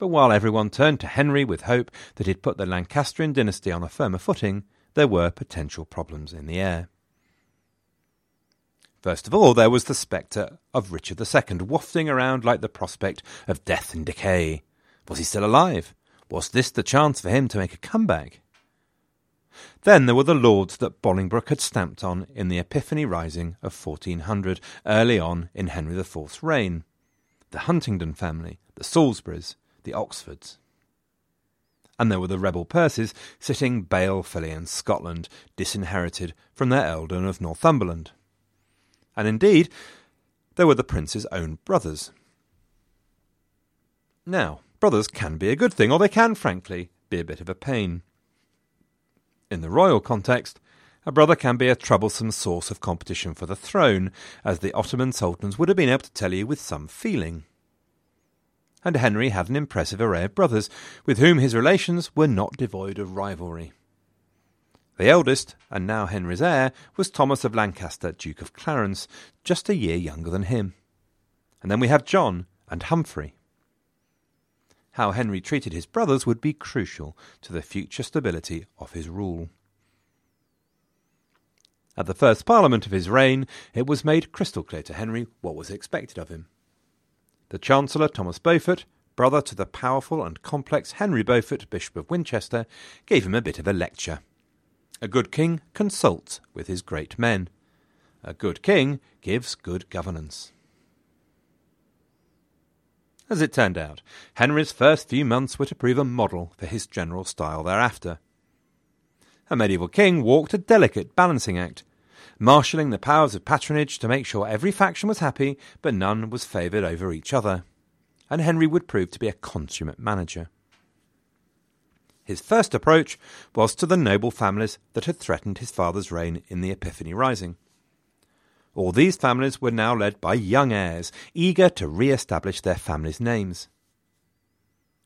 But 0.00 0.08
while 0.08 0.32
everyone 0.32 0.70
turned 0.70 0.98
to 1.00 1.06
Henry 1.06 1.44
with 1.44 1.64
hope 1.64 1.90
that 2.14 2.26
he'd 2.26 2.42
put 2.42 2.56
the 2.56 2.64
Lancastrian 2.64 3.34
dynasty 3.34 3.70
on 3.70 3.82
a 3.82 3.88
firmer 3.90 4.16
footing, 4.16 4.64
there 4.94 5.06
were 5.06 5.30
potential 5.30 5.84
problems 5.84 6.32
in 6.32 6.46
the 6.46 6.58
air. 6.58 6.88
First 9.02 9.26
of 9.26 9.34
all, 9.34 9.52
there 9.52 9.68
was 9.68 9.84
the 9.84 9.94
spectre 9.94 10.58
of 10.72 10.90
Richard 10.90 11.20
II 11.20 11.58
wafting 11.66 12.08
around 12.08 12.46
like 12.46 12.62
the 12.62 12.68
prospect 12.70 13.22
of 13.46 13.62
death 13.66 13.92
and 13.92 14.06
decay. 14.06 14.62
Was 15.06 15.18
he 15.18 15.24
still 15.24 15.44
alive? 15.44 15.94
Was 16.30 16.48
this 16.48 16.70
the 16.70 16.82
chance 16.82 17.20
for 17.20 17.28
him 17.28 17.46
to 17.48 17.58
make 17.58 17.74
a 17.74 17.78
comeback? 17.78 18.40
Then 19.82 20.06
there 20.06 20.14
were 20.14 20.24
the 20.24 20.34
lords 20.34 20.78
that 20.78 21.02
Bolingbroke 21.02 21.50
had 21.50 21.60
stamped 21.60 22.02
on 22.02 22.26
in 22.34 22.48
the 22.48 22.58
Epiphany 22.58 23.04
Rising 23.04 23.56
of 23.62 23.78
1400, 23.78 24.62
early 24.86 25.20
on 25.20 25.50
in 25.52 25.66
Henry 25.66 25.98
IV's 25.98 26.42
reign. 26.42 26.84
The 27.50 27.60
Huntingdon 27.60 28.14
family, 28.14 28.60
the 28.76 28.84
Salisburys, 28.84 29.56
the 29.84 29.94
Oxfords. 29.94 30.58
And 31.98 32.10
there 32.10 32.20
were 32.20 32.28
the 32.28 32.38
rebel 32.38 32.64
Percys 32.64 33.12
sitting 33.38 33.82
balefully 33.82 34.50
in 34.50 34.66
Scotland, 34.66 35.28
disinherited 35.56 36.34
from 36.54 36.70
their 36.70 36.84
earldom 36.84 37.26
of 37.26 37.40
Northumberland 37.40 38.12
and 39.20 39.28
indeed, 39.28 39.68
there 40.56 40.66
were 40.66 40.74
the 40.74 40.84
prince's 40.84 41.26
own 41.26 41.58
brothers. 41.64 42.10
Now, 44.24 44.60
brothers 44.78 45.08
can 45.08 45.36
be 45.36 45.50
a 45.50 45.56
good 45.56 45.74
thing, 45.74 45.92
or 45.92 45.98
they 45.98 46.08
can, 46.08 46.34
frankly, 46.34 46.90
be 47.08 47.20
a 47.20 47.24
bit 47.24 47.40
of 47.40 47.48
a 47.48 47.54
pain. 47.54 48.02
In 49.50 49.60
the 49.60 49.70
royal 49.70 50.00
context, 50.00 50.60
a 51.04 51.12
brother 51.12 51.36
can 51.36 51.56
be 51.56 51.68
a 51.68 51.76
troublesome 51.76 52.30
source 52.30 52.70
of 52.70 52.80
competition 52.80 53.34
for 53.34 53.46
the 53.46 53.56
throne, 53.56 54.10
as 54.42 54.60
the 54.60 54.72
Ottoman 54.72 55.12
sultans 55.12 55.58
would 55.58 55.68
have 55.68 55.76
been 55.76 55.88
able 55.90 56.00
to 56.00 56.12
tell 56.12 56.32
you 56.32 56.46
with 56.46 56.60
some 56.60 56.88
feeling. 56.88 57.44
And 58.84 58.96
Henry 58.96 59.28
had 59.28 59.48
an 59.48 59.56
impressive 59.56 60.00
array 60.00 60.24
of 60.24 60.34
brothers, 60.34 60.70
with 61.04 61.18
whom 61.18 61.38
his 61.38 61.54
relations 61.54 62.14
were 62.16 62.28
not 62.28 62.56
devoid 62.56 62.98
of 62.98 63.16
rivalry. 63.16 63.72
The 64.96 65.08
eldest, 65.08 65.54
and 65.70 65.86
now 65.86 66.06
Henry's 66.06 66.42
heir, 66.42 66.72
was 66.96 67.10
Thomas 67.10 67.44
of 67.44 67.54
Lancaster, 67.54 68.12
Duke 68.12 68.42
of 68.42 68.52
Clarence, 68.52 69.08
just 69.44 69.68
a 69.68 69.74
year 69.74 69.96
younger 69.96 70.30
than 70.30 70.42
him. 70.44 70.74
And 71.62 71.70
then 71.70 71.80
we 71.80 71.88
have 71.88 72.04
John 72.04 72.46
and 72.68 72.82
Humphrey. 72.82 73.34
How 74.92 75.12
Henry 75.12 75.40
treated 75.40 75.72
his 75.72 75.86
brothers 75.86 76.26
would 76.26 76.40
be 76.40 76.52
crucial 76.52 77.16
to 77.42 77.52
the 77.52 77.62
future 77.62 78.02
stability 78.02 78.66
of 78.78 78.92
his 78.92 79.08
rule. 79.08 79.48
At 81.96 82.06
the 82.06 82.14
first 82.14 82.44
Parliament 82.44 82.86
of 82.86 82.92
his 82.92 83.10
reign, 83.10 83.46
it 83.74 83.86
was 83.86 84.04
made 84.04 84.32
crystal 84.32 84.62
clear 84.62 84.82
to 84.82 84.94
Henry 84.94 85.26
what 85.40 85.54
was 85.54 85.70
expected 85.70 86.18
of 86.18 86.28
him. 86.28 86.46
The 87.50 87.58
Chancellor, 87.58 88.06
Thomas 88.06 88.38
Beaufort, 88.38 88.84
brother 89.16 89.42
to 89.42 89.56
the 89.56 89.66
powerful 89.66 90.24
and 90.24 90.40
complex 90.40 90.92
Henry 90.92 91.24
Beaufort, 91.24 91.68
Bishop 91.68 91.96
of 91.96 92.08
Winchester, 92.08 92.64
gave 93.06 93.26
him 93.26 93.34
a 93.34 93.42
bit 93.42 93.58
of 93.58 93.66
a 93.66 93.72
lecture. 93.72 94.20
A 95.02 95.08
good 95.08 95.32
king 95.32 95.60
consults 95.74 96.40
with 96.54 96.68
his 96.68 96.80
great 96.80 97.18
men. 97.18 97.48
A 98.22 98.34
good 98.34 98.62
king 98.62 99.00
gives 99.20 99.56
good 99.56 99.90
governance. 99.90 100.52
As 103.28 103.40
it 103.40 103.52
turned 103.52 103.76
out, 103.76 104.00
Henry's 104.34 104.70
first 104.70 105.08
few 105.08 105.24
months 105.24 105.58
were 105.58 105.66
to 105.66 105.74
prove 105.74 105.98
a 105.98 106.04
model 106.04 106.52
for 106.56 106.66
his 106.66 106.86
general 106.86 107.24
style 107.24 107.64
thereafter. 107.64 108.20
A 109.48 109.56
medieval 109.56 109.88
king 109.88 110.22
walked 110.22 110.54
a 110.54 110.58
delicate 110.58 111.16
balancing 111.16 111.58
act, 111.58 111.82
marshalling 112.40 112.90
the 112.90 112.98
powers 112.98 113.36
of 113.36 113.44
patronage 113.44 114.00
to 114.00 114.08
make 114.08 114.26
sure 114.26 114.48
every 114.48 114.72
faction 114.72 115.08
was 115.08 115.20
happy, 115.20 115.56
but 115.82 115.94
none 115.94 116.30
was 116.30 116.44
favoured 116.44 116.82
over 116.82 117.12
each 117.12 117.32
other. 117.32 117.62
And 118.28 118.40
Henry 118.40 118.66
would 118.66 118.88
prove 118.88 119.10
to 119.12 119.18
be 119.18 119.28
a 119.28 119.32
consummate 119.34 119.98
manager. 119.98 120.48
His 122.24 122.40
first 122.40 122.74
approach 122.74 123.18
was 123.54 123.74
to 123.74 123.86
the 123.86 123.96
noble 123.96 124.30
families 124.30 124.78
that 124.94 125.04
had 125.04 125.18
threatened 125.18 125.58
his 125.58 125.70
father's 125.70 126.10
reign 126.10 126.42
in 126.48 126.60
the 126.60 126.70
Epiphany 126.70 127.12
Rising. 127.12 127.56
All 128.74 128.92
these 128.92 129.16
families 129.16 129.60
were 129.60 129.72
now 129.72 129.94
led 129.94 130.20
by 130.20 130.34
young 130.34 130.72
heirs, 130.72 131.10
eager 131.34 131.68
to 131.70 131.88
re 131.88 132.10
establish 132.10 132.60
their 132.60 132.76
families' 132.76 133.20
names. 133.20 133.68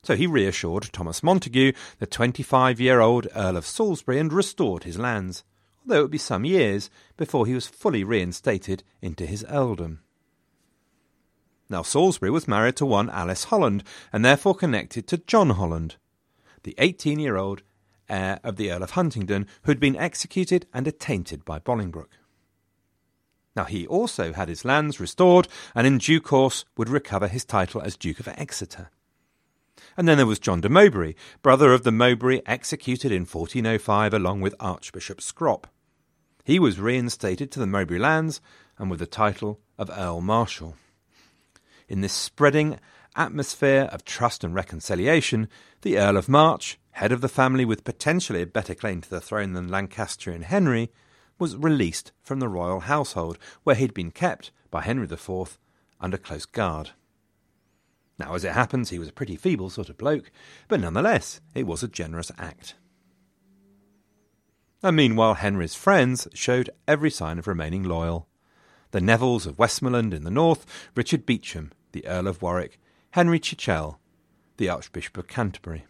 So 0.03 0.15
he 0.15 0.27
reassured 0.27 0.89
Thomas 0.93 1.23
Montague, 1.23 1.71
the 1.97 2.05
twenty 2.05 2.43
five 2.43 2.79
year 2.79 3.01
old 3.01 3.27
Earl 3.35 3.57
of 3.57 3.65
Salisbury, 3.65 4.19
and 4.19 4.31
restored 4.31 4.83
his 4.83 4.99
lands, 4.99 5.43
although 5.85 5.99
it 5.99 6.03
would 6.03 6.11
be 6.11 6.17
some 6.17 6.45
years 6.45 6.89
before 7.15 7.45
he 7.45 7.53
was 7.53 7.67
fully 7.67 8.03
reinstated 8.03 8.83
into 9.01 9.25
his 9.25 9.45
earldom. 9.49 9.99
Now 11.69 11.83
Salisbury 11.83 12.31
was 12.31 12.47
married 12.47 12.75
to 12.77 12.85
one 12.85 13.09
Alice 13.09 13.45
Holland, 13.45 13.83
and 14.11 14.23
therefore 14.23 14.55
connected 14.55 15.07
to 15.07 15.17
John 15.17 15.51
Holland, 15.51 15.95
the 16.63 16.75
18 16.77 17.19
year 17.19 17.37
old 17.37 17.61
heir 18.09 18.39
of 18.43 18.55
the 18.55 18.71
Earl 18.71 18.83
of 18.83 18.91
Huntingdon, 18.91 19.47
who 19.63 19.71
had 19.71 19.79
been 19.79 19.95
executed 19.95 20.67
and 20.73 20.87
attainted 20.87 21.45
by 21.45 21.59
Bolingbroke. 21.59 22.17
Now 23.55 23.63
he 23.63 23.87
also 23.87 24.33
had 24.33 24.49
his 24.49 24.65
lands 24.65 24.99
restored, 24.99 25.47
and 25.73 25.87
in 25.87 25.97
due 25.97 26.21
course 26.21 26.65
would 26.77 26.89
recover 26.89 27.27
his 27.27 27.45
title 27.45 27.81
as 27.81 27.95
Duke 27.95 28.19
of 28.19 28.27
Exeter. 28.27 28.89
And 29.97 30.07
then 30.07 30.17
there 30.17 30.25
was 30.25 30.39
John 30.39 30.61
de 30.61 30.69
Mowbray, 30.69 31.13
brother 31.41 31.73
of 31.73 31.83
the 31.83 31.91
Mowbray 31.91 32.41
executed 32.45 33.11
in 33.11 33.21
1405 33.21 34.13
along 34.13 34.41
with 34.41 34.55
Archbishop 34.59 35.21
Scrope. 35.21 35.67
He 36.45 36.59
was 36.59 36.79
reinstated 36.79 37.51
to 37.51 37.59
the 37.59 37.65
Mowbray 37.65 37.97
lands 37.97 38.39
and 38.77 38.91
with 38.91 38.99
the 38.99 39.07
title 39.07 39.59
of 39.79 39.89
Earl 39.89 40.21
Marshal. 40.21 40.75
In 41.89 42.01
this 42.01 42.13
spreading 42.13 42.79
atmosphere 43.15 43.89
of 43.91 44.05
trust 44.05 44.43
and 44.43 44.53
reconciliation, 44.53 45.49
the 45.81 45.97
Earl 45.97 46.17
of 46.17 46.29
March, 46.29 46.77
head 46.91 47.11
of 47.11 47.21
the 47.21 47.27
family 47.27 47.65
with 47.65 47.83
potentially 47.83 48.43
a 48.43 48.45
better 48.45 48.75
claim 48.75 49.01
to 49.01 49.09
the 49.09 49.19
throne 49.19 49.53
than 49.53 49.69
Lancastrian 49.69 50.43
Henry, 50.43 50.91
was 51.39 51.57
released 51.57 52.11
from 52.21 52.39
the 52.39 52.47
royal 52.47 52.81
household, 52.81 53.39
where 53.63 53.75
he'd 53.75 53.95
been 53.95 54.11
kept 54.11 54.51
by 54.69 54.83
Henry 54.83 55.07
IV 55.11 55.57
under 55.99 56.17
close 56.19 56.45
guard. 56.45 56.91
Now, 58.19 58.35
as 58.35 58.43
it 58.43 58.53
happens, 58.53 58.91
he 58.91 58.99
was 58.99 59.09
a 59.09 59.13
pretty 59.13 59.35
feeble 59.35 59.71
sort 59.71 59.89
of 59.89 59.97
bloke, 59.97 60.29
but 60.67 60.79
nonetheless, 60.79 61.41
it 61.55 61.65
was 61.65 61.81
a 61.81 61.87
generous 61.87 62.31
act. 62.37 62.75
And 64.85 64.95
meanwhile, 64.95 65.33
Henry's 65.33 65.73
friends 65.73 66.27
showed 66.35 66.69
every 66.87 67.09
sign 67.09 67.39
of 67.39 67.47
remaining 67.47 67.81
loyal. 67.81 68.27
The 68.91 69.01
Nevilles 69.01 69.47
of 69.47 69.57
Westmoreland 69.57 70.13
in 70.13 70.23
the 70.23 70.29
north, 70.29 70.63
Richard 70.93 71.25
Beauchamp, 71.25 71.73
the 71.91 72.05
Earl 72.05 72.27
of 72.27 72.39
Warwick, 72.43 72.79
Henry 73.09 73.39
Chichele, 73.39 73.97
the 74.57 74.69
Archbishop 74.69 75.17
of 75.17 75.27
Canterbury. 75.27 75.85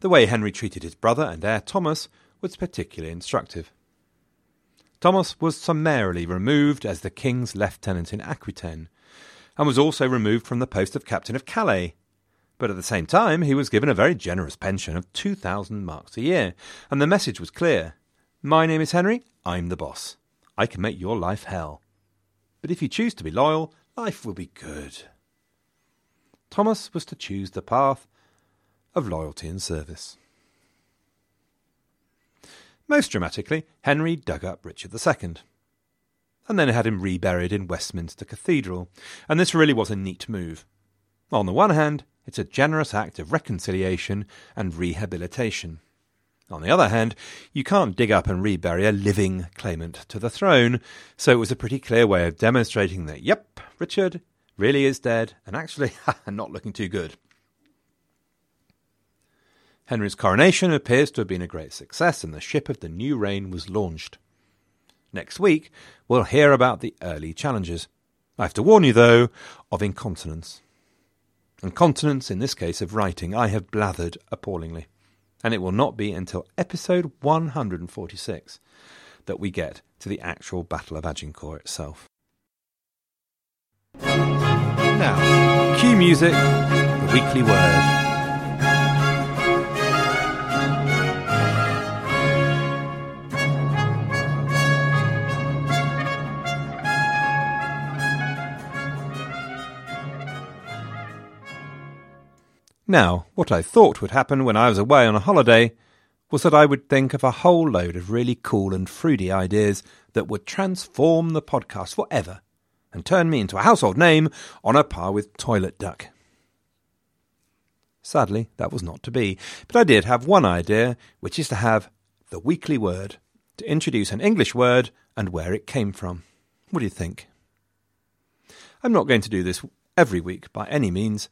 The 0.00 0.10
way 0.10 0.26
Henry 0.26 0.52
treated 0.52 0.82
his 0.82 0.94
brother 0.94 1.24
and 1.24 1.42
heir 1.42 1.62
Thomas 1.62 2.10
was 2.42 2.54
particularly 2.54 3.12
instructive. 3.12 3.72
Thomas 5.00 5.40
was 5.40 5.56
summarily 5.56 6.26
removed 6.26 6.84
as 6.84 7.00
the 7.00 7.08
king's 7.08 7.56
lieutenant 7.56 8.12
in 8.12 8.20
Aquitaine, 8.20 8.90
and 9.56 9.66
was 9.66 9.78
also 9.78 10.06
removed 10.06 10.46
from 10.46 10.58
the 10.58 10.66
post 10.66 10.94
of 10.94 11.06
captain 11.06 11.34
of 11.34 11.46
Calais. 11.46 11.94
But 12.60 12.68
at 12.68 12.76
the 12.76 12.82
same 12.82 13.06
time, 13.06 13.40
he 13.40 13.54
was 13.54 13.70
given 13.70 13.88
a 13.88 13.94
very 13.94 14.14
generous 14.14 14.54
pension 14.54 14.94
of 14.94 15.10
2,000 15.14 15.82
marks 15.82 16.18
a 16.18 16.20
year, 16.20 16.54
and 16.90 17.00
the 17.00 17.06
message 17.06 17.40
was 17.40 17.50
clear 17.50 17.94
My 18.42 18.66
name 18.66 18.82
is 18.82 18.92
Henry, 18.92 19.24
I'm 19.46 19.70
the 19.70 19.78
boss. 19.78 20.18
I 20.58 20.66
can 20.66 20.82
make 20.82 21.00
your 21.00 21.16
life 21.16 21.44
hell. 21.44 21.80
But 22.60 22.70
if 22.70 22.82
you 22.82 22.88
choose 22.88 23.14
to 23.14 23.24
be 23.24 23.30
loyal, 23.30 23.72
life 23.96 24.26
will 24.26 24.34
be 24.34 24.50
good. 24.52 25.04
Thomas 26.50 26.92
was 26.92 27.06
to 27.06 27.16
choose 27.16 27.52
the 27.52 27.62
path 27.62 28.06
of 28.94 29.08
loyalty 29.08 29.48
and 29.48 29.62
service. 29.62 30.18
Most 32.86 33.08
dramatically, 33.08 33.64
Henry 33.84 34.16
dug 34.16 34.44
up 34.44 34.66
Richard 34.66 34.92
II, 34.94 35.36
and 36.46 36.58
then 36.58 36.68
had 36.68 36.86
him 36.86 37.00
reburied 37.00 37.54
in 37.54 37.68
Westminster 37.68 38.26
Cathedral, 38.26 38.90
and 39.30 39.40
this 39.40 39.54
really 39.54 39.72
was 39.72 39.88
a 39.88 39.96
neat 39.96 40.28
move. 40.28 40.66
On 41.32 41.46
the 41.46 41.54
one 41.54 41.70
hand, 41.70 42.04
it's 42.26 42.38
a 42.38 42.44
generous 42.44 42.94
act 42.94 43.18
of 43.18 43.32
reconciliation 43.32 44.26
and 44.54 44.74
rehabilitation. 44.74 45.80
On 46.50 46.62
the 46.62 46.70
other 46.70 46.88
hand, 46.88 47.14
you 47.52 47.62
can't 47.62 47.96
dig 47.96 48.10
up 48.10 48.26
and 48.26 48.42
rebury 48.42 48.86
a 48.86 48.92
living 48.92 49.46
claimant 49.54 49.94
to 50.08 50.18
the 50.18 50.30
throne, 50.30 50.80
so 51.16 51.32
it 51.32 51.36
was 51.36 51.52
a 51.52 51.56
pretty 51.56 51.78
clear 51.78 52.06
way 52.06 52.26
of 52.26 52.36
demonstrating 52.36 53.06
that, 53.06 53.22
yep, 53.22 53.60
Richard 53.78 54.20
really 54.56 54.84
is 54.84 54.98
dead, 54.98 55.34
and 55.46 55.54
actually 55.54 55.92
not 56.26 56.50
looking 56.50 56.72
too 56.72 56.88
good. 56.88 57.14
Henry's 59.86 60.14
coronation 60.14 60.72
appears 60.72 61.10
to 61.10 61.20
have 61.20 61.28
been 61.28 61.42
a 61.42 61.48
great 61.48 61.72
success, 61.72 62.22
and 62.22 62.34
the 62.34 62.40
ship 62.40 62.68
of 62.68 62.80
the 62.80 62.88
new 62.88 63.16
reign 63.16 63.50
was 63.50 63.70
launched. 63.70 64.18
Next 65.12 65.40
week, 65.40 65.72
we'll 66.06 66.24
hear 66.24 66.52
about 66.52 66.80
the 66.80 66.94
early 67.02 67.34
challenges. 67.34 67.88
I 68.38 68.44
have 68.44 68.54
to 68.54 68.62
warn 68.62 68.84
you, 68.84 68.92
though, 68.92 69.30
of 69.72 69.82
incontinence. 69.82 70.62
Incontinence, 71.62 72.30
in 72.30 72.38
this 72.38 72.54
case 72.54 72.80
of 72.80 72.94
writing, 72.94 73.34
I 73.34 73.48
have 73.48 73.70
blathered 73.70 74.16
appallingly, 74.32 74.86
and 75.44 75.52
it 75.52 75.58
will 75.58 75.72
not 75.72 75.94
be 75.94 76.10
until 76.12 76.46
episode 76.56 77.12
146 77.20 78.60
that 79.26 79.38
we 79.38 79.50
get 79.50 79.82
to 79.98 80.08
the 80.08 80.20
actual 80.20 80.64
Battle 80.64 80.96
of 80.96 81.04
Agincourt 81.04 81.60
itself. 81.60 82.06
Now, 84.00 85.76
cue 85.78 85.96
music, 85.96 86.32
the 86.32 87.10
weekly 87.12 87.42
word. 87.42 88.09
Now, 102.90 103.26
what 103.36 103.52
I 103.52 103.62
thought 103.62 104.02
would 104.02 104.10
happen 104.10 104.44
when 104.44 104.56
I 104.56 104.68
was 104.68 104.76
away 104.76 105.06
on 105.06 105.14
a 105.14 105.20
holiday 105.20 105.74
was 106.28 106.42
that 106.42 106.52
I 106.52 106.66
would 106.66 106.88
think 106.88 107.14
of 107.14 107.22
a 107.22 107.30
whole 107.30 107.70
load 107.70 107.94
of 107.94 108.10
really 108.10 108.34
cool 108.34 108.74
and 108.74 108.90
fruity 108.90 109.30
ideas 109.30 109.84
that 110.14 110.26
would 110.26 110.44
transform 110.44 111.30
the 111.30 111.40
podcast 111.40 111.94
forever 111.94 112.40
and 112.92 113.06
turn 113.06 113.30
me 113.30 113.38
into 113.38 113.56
a 113.56 113.62
household 113.62 113.96
name 113.96 114.28
on 114.64 114.74
a 114.74 114.82
par 114.82 115.12
with 115.12 115.36
Toilet 115.36 115.78
Duck. 115.78 116.08
Sadly, 118.02 118.48
that 118.56 118.72
was 118.72 118.82
not 118.82 119.04
to 119.04 119.12
be, 119.12 119.38
but 119.68 119.76
I 119.76 119.84
did 119.84 120.04
have 120.06 120.26
one 120.26 120.44
idea, 120.44 120.96
which 121.20 121.38
is 121.38 121.46
to 121.50 121.54
have 121.54 121.92
the 122.30 122.40
weekly 122.40 122.76
word, 122.76 123.18
to 123.58 123.70
introduce 123.70 124.10
an 124.10 124.20
English 124.20 124.52
word 124.52 124.90
and 125.16 125.28
where 125.28 125.54
it 125.54 125.64
came 125.64 125.92
from. 125.92 126.24
What 126.70 126.80
do 126.80 126.86
you 126.86 126.90
think? 126.90 127.28
I'm 128.82 128.92
not 128.92 129.06
going 129.06 129.20
to 129.20 129.30
do 129.30 129.44
this 129.44 129.64
every 129.96 130.20
week 130.20 130.52
by 130.52 130.66
any 130.66 130.90
means, 130.90 131.28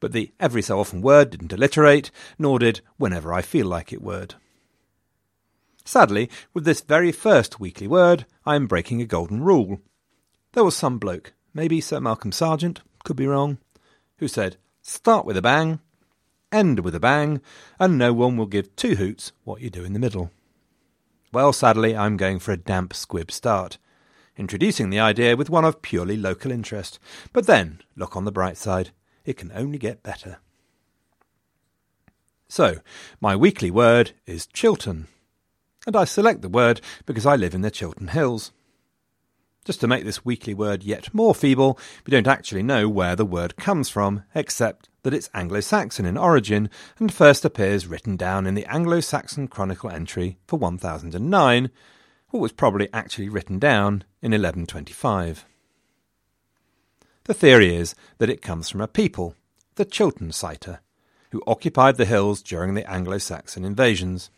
but 0.00 0.12
the 0.12 0.32
every 0.38 0.62
so 0.62 0.80
often 0.80 1.02
word 1.02 1.30
didn't 1.30 1.52
alliterate, 1.52 2.10
nor 2.38 2.58
did 2.58 2.80
whenever 2.96 3.32
I 3.32 3.42
feel 3.42 3.66
like 3.66 3.92
it 3.92 4.02
word. 4.02 4.34
Sadly, 5.84 6.28
with 6.52 6.64
this 6.64 6.80
very 6.80 7.12
first 7.12 7.60
weekly 7.60 7.86
word, 7.86 8.26
I 8.44 8.56
am 8.56 8.66
breaking 8.66 9.00
a 9.00 9.06
golden 9.06 9.42
rule. 9.42 9.80
There 10.52 10.64
was 10.64 10.76
some 10.76 10.98
bloke, 10.98 11.32
maybe 11.54 11.80
Sir 11.80 12.00
Malcolm 12.00 12.32
Sargent, 12.32 12.80
could 13.04 13.16
be 13.16 13.26
wrong, 13.26 13.58
who 14.18 14.26
said, 14.26 14.56
start 14.82 15.24
with 15.24 15.36
a 15.36 15.42
bang, 15.42 15.78
end 16.50 16.80
with 16.80 16.94
a 16.94 17.00
bang, 17.00 17.40
and 17.78 17.96
no 17.96 18.12
one 18.12 18.36
will 18.36 18.46
give 18.46 18.74
two 18.74 18.96
hoots 18.96 19.32
what 19.44 19.60
you 19.60 19.70
do 19.70 19.84
in 19.84 19.92
the 19.92 19.98
middle. 19.98 20.30
Well, 21.32 21.52
sadly, 21.52 21.96
I'm 21.96 22.16
going 22.16 22.38
for 22.38 22.52
a 22.52 22.56
damp 22.56 22.94
squib 22.94 23.30
start, 23.30 23.78
introducing 24.36 24.90
the 24.90 25.00
idea 25.00 25.36
with 25.36 25.50
one 25.50 25.64
of 25.64 25.82
purely 25.82 26.16
local 26.16 26.50
interest. 26.50 26.98
But 27.32 27.46
then, 27.46 27.80
look 27.94 28.16
on 28.16 28.24
the 28.24 28.32
bright 28.32 28.56
side. 28.56 28.90
It 29.26 29.36
can 29.36 29.50
only 29.54 29.76
get 29.76 30.04
better. 30.04 30.38
So, 32.48 32.76
my 33.20 33.34
weekly 33.34 33.72
word 33.72 34.12
is 34.24 34.46
Chiltern, 34.46 35.08
and 35.84 35.96
I 35.96 36.04
select 36.04 36.42
the 36.42 36.48
word 36.48 36.80
because 37.04 37.26
I 37.26 37.34
live 37.34 37.52
in 37.52 37.60
the 37.60 37.72
Chiltern 37.72 38.08
Hills. 38.08 38.52
Just 39.64 39.80
to 39.80 39.88
make 39.88 40.04
this 40.04 40.24
weekly 40.24 40.54
word 40.54 40.84
yet 40.84 41.12
more 41.12 41.34
feeble, 41.34 41.76
we 42.06 42.12
don't 42.12 42.28
actually 42.28 42.62
know 42.62 42.88
where 42.88 43.16
the 43.16 43.24
word 43.24 43.56
comes 43.56 43.88
from, 43.88 44.22
except 44.32 44.88
that 45.02 45.12
it's 45.12 45.28
Anglo 45.34 45.58
Saxon 45.58 46.06
in 46.06 46.16
origin 46.16 46.70
and 47.00 47.12
first 47.12 47.44
appears 47.44 47.88
written 47.88 48.16
down 48.16 48.46
in 48.46 48.54
the 48.54 48.66
Anglo 48.66 49.00
Saxon 49.00 49.48
Chronicle 49.48 49.90
entry 49.90 50.38
for 50.46 50.56
1009, 50.56 51.70
what 52.30 52.40
was 52.40 52.52
probably 52.52 52.88
actually 52.92 53.28
written 53.28 53.58
down 53.58 54.04
in 54.22 54.30
1125. 54.30 55.44
The 57.26 57.34
theory 57.34 57.74
is 57.74 57.96
that 58.18 58.30
it 58.30 58.40
comes 58.40 58.68
from 58.68 58.80
a 58.80 58.86
people, 58.86 59.34
the 59.74 59.84
Chiltern 59.84 60.30
Citer, 60.30 60.78
who 61.32 61.42
occupied 61.44 61.96
the 61.96 62.04
hills 62.04 62.40
during 62.40 62.74
the 62.74 62.88
Anglo 62.88 63.18
Saxon 63.18 63.64
invasions. 63.64 64.30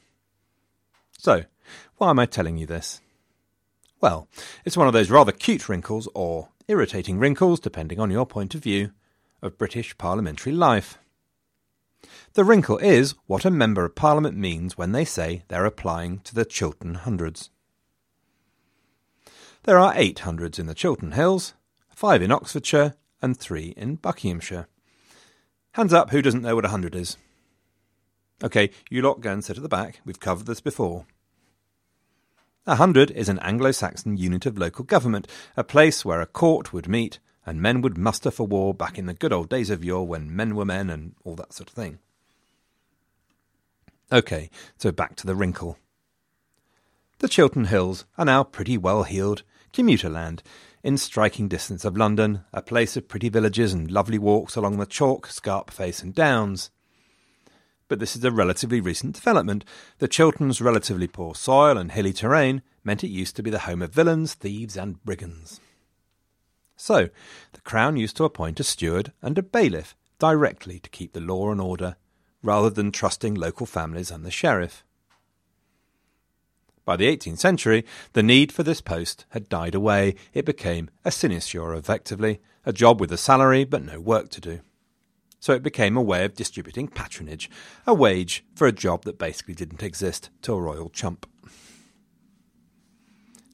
So, 1.19 1.45
why 1.99 2.09
am 2.09 2.19
I 2.19 2.25
telling 2.25 2.57
you 2.57 2.65
this? 2.65 3.03
Well, 4.01 4.27
it's 4.65 4.77
one 4.77 4.87
of 4.87 4.95
those 4.95 5.11
rather 5.11 5.33
cute 5.33 5.69
wrinkles, 5.69 6.09
or 6.15 6.49
irritating 6.67 7.19
wrinkles, 7.19 7.61
depending 7.61 8.01
on 8.01 8.11
your 8.11 8.25
point 8.25 8.55
of 8.55 8.63
view, 8.63 8.93
of 9.43 9.59
British 9.59 9.99
parliamentary 9.99 10.53
life. 10.53 10.99
The 12.33 12.45
wrinkle 12.45 12.79
is 12.79 13.15
what 13.27 13.45
a 13.45 13.51
Member 13.51 13.85
of 13.85 13.97
Parliament 13.97 14.39
means 14.39 14.79
when 14.79 14.93
they 14.93 15.05
say 15.05 15.43
they're 15.49 15.67
applying 15.67 16.21
to 16.21 16.35
the 16.35 16.47
Chiltern 16.47 16.95
Hundreds. 16.95 17.51
There 19.65 19.79
are 19.79 19.93
eight 19.95 20.21
hundreds 20.21 20.59
in 20.59 20.65
the 20.65 20.75
Chiltern 20.75 21.13
Hills, 21.13 21.53
five 21.99 22.23
in 22.23 22.31
Oxfordshire, 22.31 22.95
and 23.21 23.37
three 23.37 23.75
in 23.77 23.97
Buckinghamshire. 23.97 24.69
Hands 25.73 25.93
up 25.93 26.11
who 26.11 26.23
doesn't 26.23 26.43
know 26.43 26.55
what 26.55 26.65
a 26.65 26.69
hundred 26.69 26.95
is. 26.95 27.17
OK, 28.41 28.71
you 28.89 29.03
lot 29.03 29.21
go 29.21 29.33
and 29.33 29.45
sit 29.45 29.57
at 29.57 29.65
the 29.65 29.69
back. 29.69 30.01
We've 30.05 30.21
covered 30.21 30.47
this 30.47 30.61
before. 30.61 31.07
A 32.69 32.77
hundred 32.77 33.11
is 33.11 33.29
an 33.29 33.41
Anglo 33.41 33.73
Saxon 33.73 34.17
unit 34.17 34.47
of 34.47 34.57
local 34.57 34.85
government, 34.85 35.27
a 35.57 35.65
place 35.65 36.05
where 36.05 36.21
a 36.21 36.27
court 36.27 36.73
would 36.73 36.87
meet 36.87 37.19
and 37.45 37.61
men 37.61 37.81
would 37.81 37.99
muster 37.99 38.31
for 38.31 38.47
war 38.47 38.73
back 38.73 38.97
in 38.97 39.07
the 39.07 39.13
good 39.15 39.33
old 39.33 39.49
days 39.49 39.69
of 39.69 39.83
yore 39.83 40.07
when 40.07 40.37
men 40.37 40.55
were 40.55 40.65
men 40.65 40.91
and 40.91 41.17
all 41.25 41.35
that 41.35 41.53
sort 41.53 41.69
of 41.69 41.75
thing. 41.75 41.99
OK, 44.13 44.51
so 44.77 44.93
back 44.93 45.17
to 45.17 45.27
the 45.27 45.35
wrinkle. 45.35 45.77
The 47.19 47.29
Chiltern 47.29 47.65
Hills 47.65 48.05
are 48.17 48.25
now 48.25 48.45
pretty 48.45 48.79
well 48.79 49.03
heeled 49.03 49.43
commuter 49.73 50.09
land, 50.09 50.45
in 50.83 50.97
striking 50.97 51.49
distance 51.49 51.85
of 51.85 51.97
London, 51.97 52.45
a 52.53 52.63
place 52.63 52.97
of 52.97 53.09
pretty 53.09 53.29
villages 53.29 53.73
and 53.73 53.91
lovely 53.91 54.19
walks 54.19 54.57
along 54.57 54.79
the 54.79 54.87
chalk, 54.87 55.27
scarp 55.27 55.71
face, 55.71 56.03
and 56.03 56.15
downs. 56.15 56.71
But 57.89 57.99
this 57.99 58.15
is 58.15 58.25
a 58.25 58.31
relatively 58.31 58.81
recent 58.81 59.15
development. 59.15 59.65
The 59.99 60.09
Chilterns' 60.09 60.61
relatively 60.61 61.09
poor 61.09 61.35
soil 61.35 61.79
and 61.79 61.93
hilly 61.93 62.13
terrain 62.13 62.63
meant 62.85 63.03
it 63.03 63.09
used 63.09 63.35
to 63.37 63.43
be 63.43 63.51
the 63.51 63.61
home 63.61 63.83
of 63.83 63.93
villains, 63.93 64.35
thieves, 64.35 64.77
and 64.77 65.03
brigands. 65.05 65.61
So, 66.77 67.09
the 67.53 67.61
Crown 67.63 67.97
used 67.97 68.17
to 68.19 68.25
appoint 68.25 68.61
a 68.61 68.65
steward 68.65 69.13
and 69.21 69.37
a 69.37 69.43
bailiff 69.43 69.97
directly 70.19 70.79
to 70.81 70.91
keep 70.91 71.13
the 71.13 71.21
law 71.21 71.51
and 71.51 71.61
order, 71.61 71.97
rather 72.43 72.71
than 72.71 72.93
trusting 72.93 73.35
local 73.35 73.67
families 73.67 74.11
and 74.11 74.25
the 74.25 74.31
sheriff. 74.31 74.85
By 76.89 76.97
the 76.97 77.15
18th 77.15 77.41
century, 77.41 77.85
the 78.15 78.23
need 78.23 78.51
for 78.51 78.63
this 78.63 78.81
post 78.81 79.27
had 79.33 79.51
died 79.51 79.75
away. 79.75 80.15
It 80.33 80.47
became 80.47 80.89
a 81.05 81.11
sinecure, 81.11 81.75
effectively, 81.75 82.41
a 82.65 82.73
job 82.73 82.99
with 82.99 83.13
a 83.13 83.19
salary 83.19 83.65
but 83.65 83.85
no 83.85 84.01
work 84.01 84.31
to 84.31 84.41
do. 84.41 84.61
So 85.39 85.53
it 85.53 85.63
became 85.63 85.99
a 85.99 86.03
way 86.03 86.25
of 86.25 86.35
distributing 86.35 86.89
patronage, 86.89 87.51
a 87.87 87.93
wage 87.93 88.43
for 88.55 88.67
a 88.67 88.73
job 88.73 89.05
that 89.05 89.19
basically 89.19 89.53
didn't 89.53 89.83
exist 89.83 90.31
to 90.41 90.55
a 90.55 90.61
royal 90.63 90.89
chump. 90.89 91.27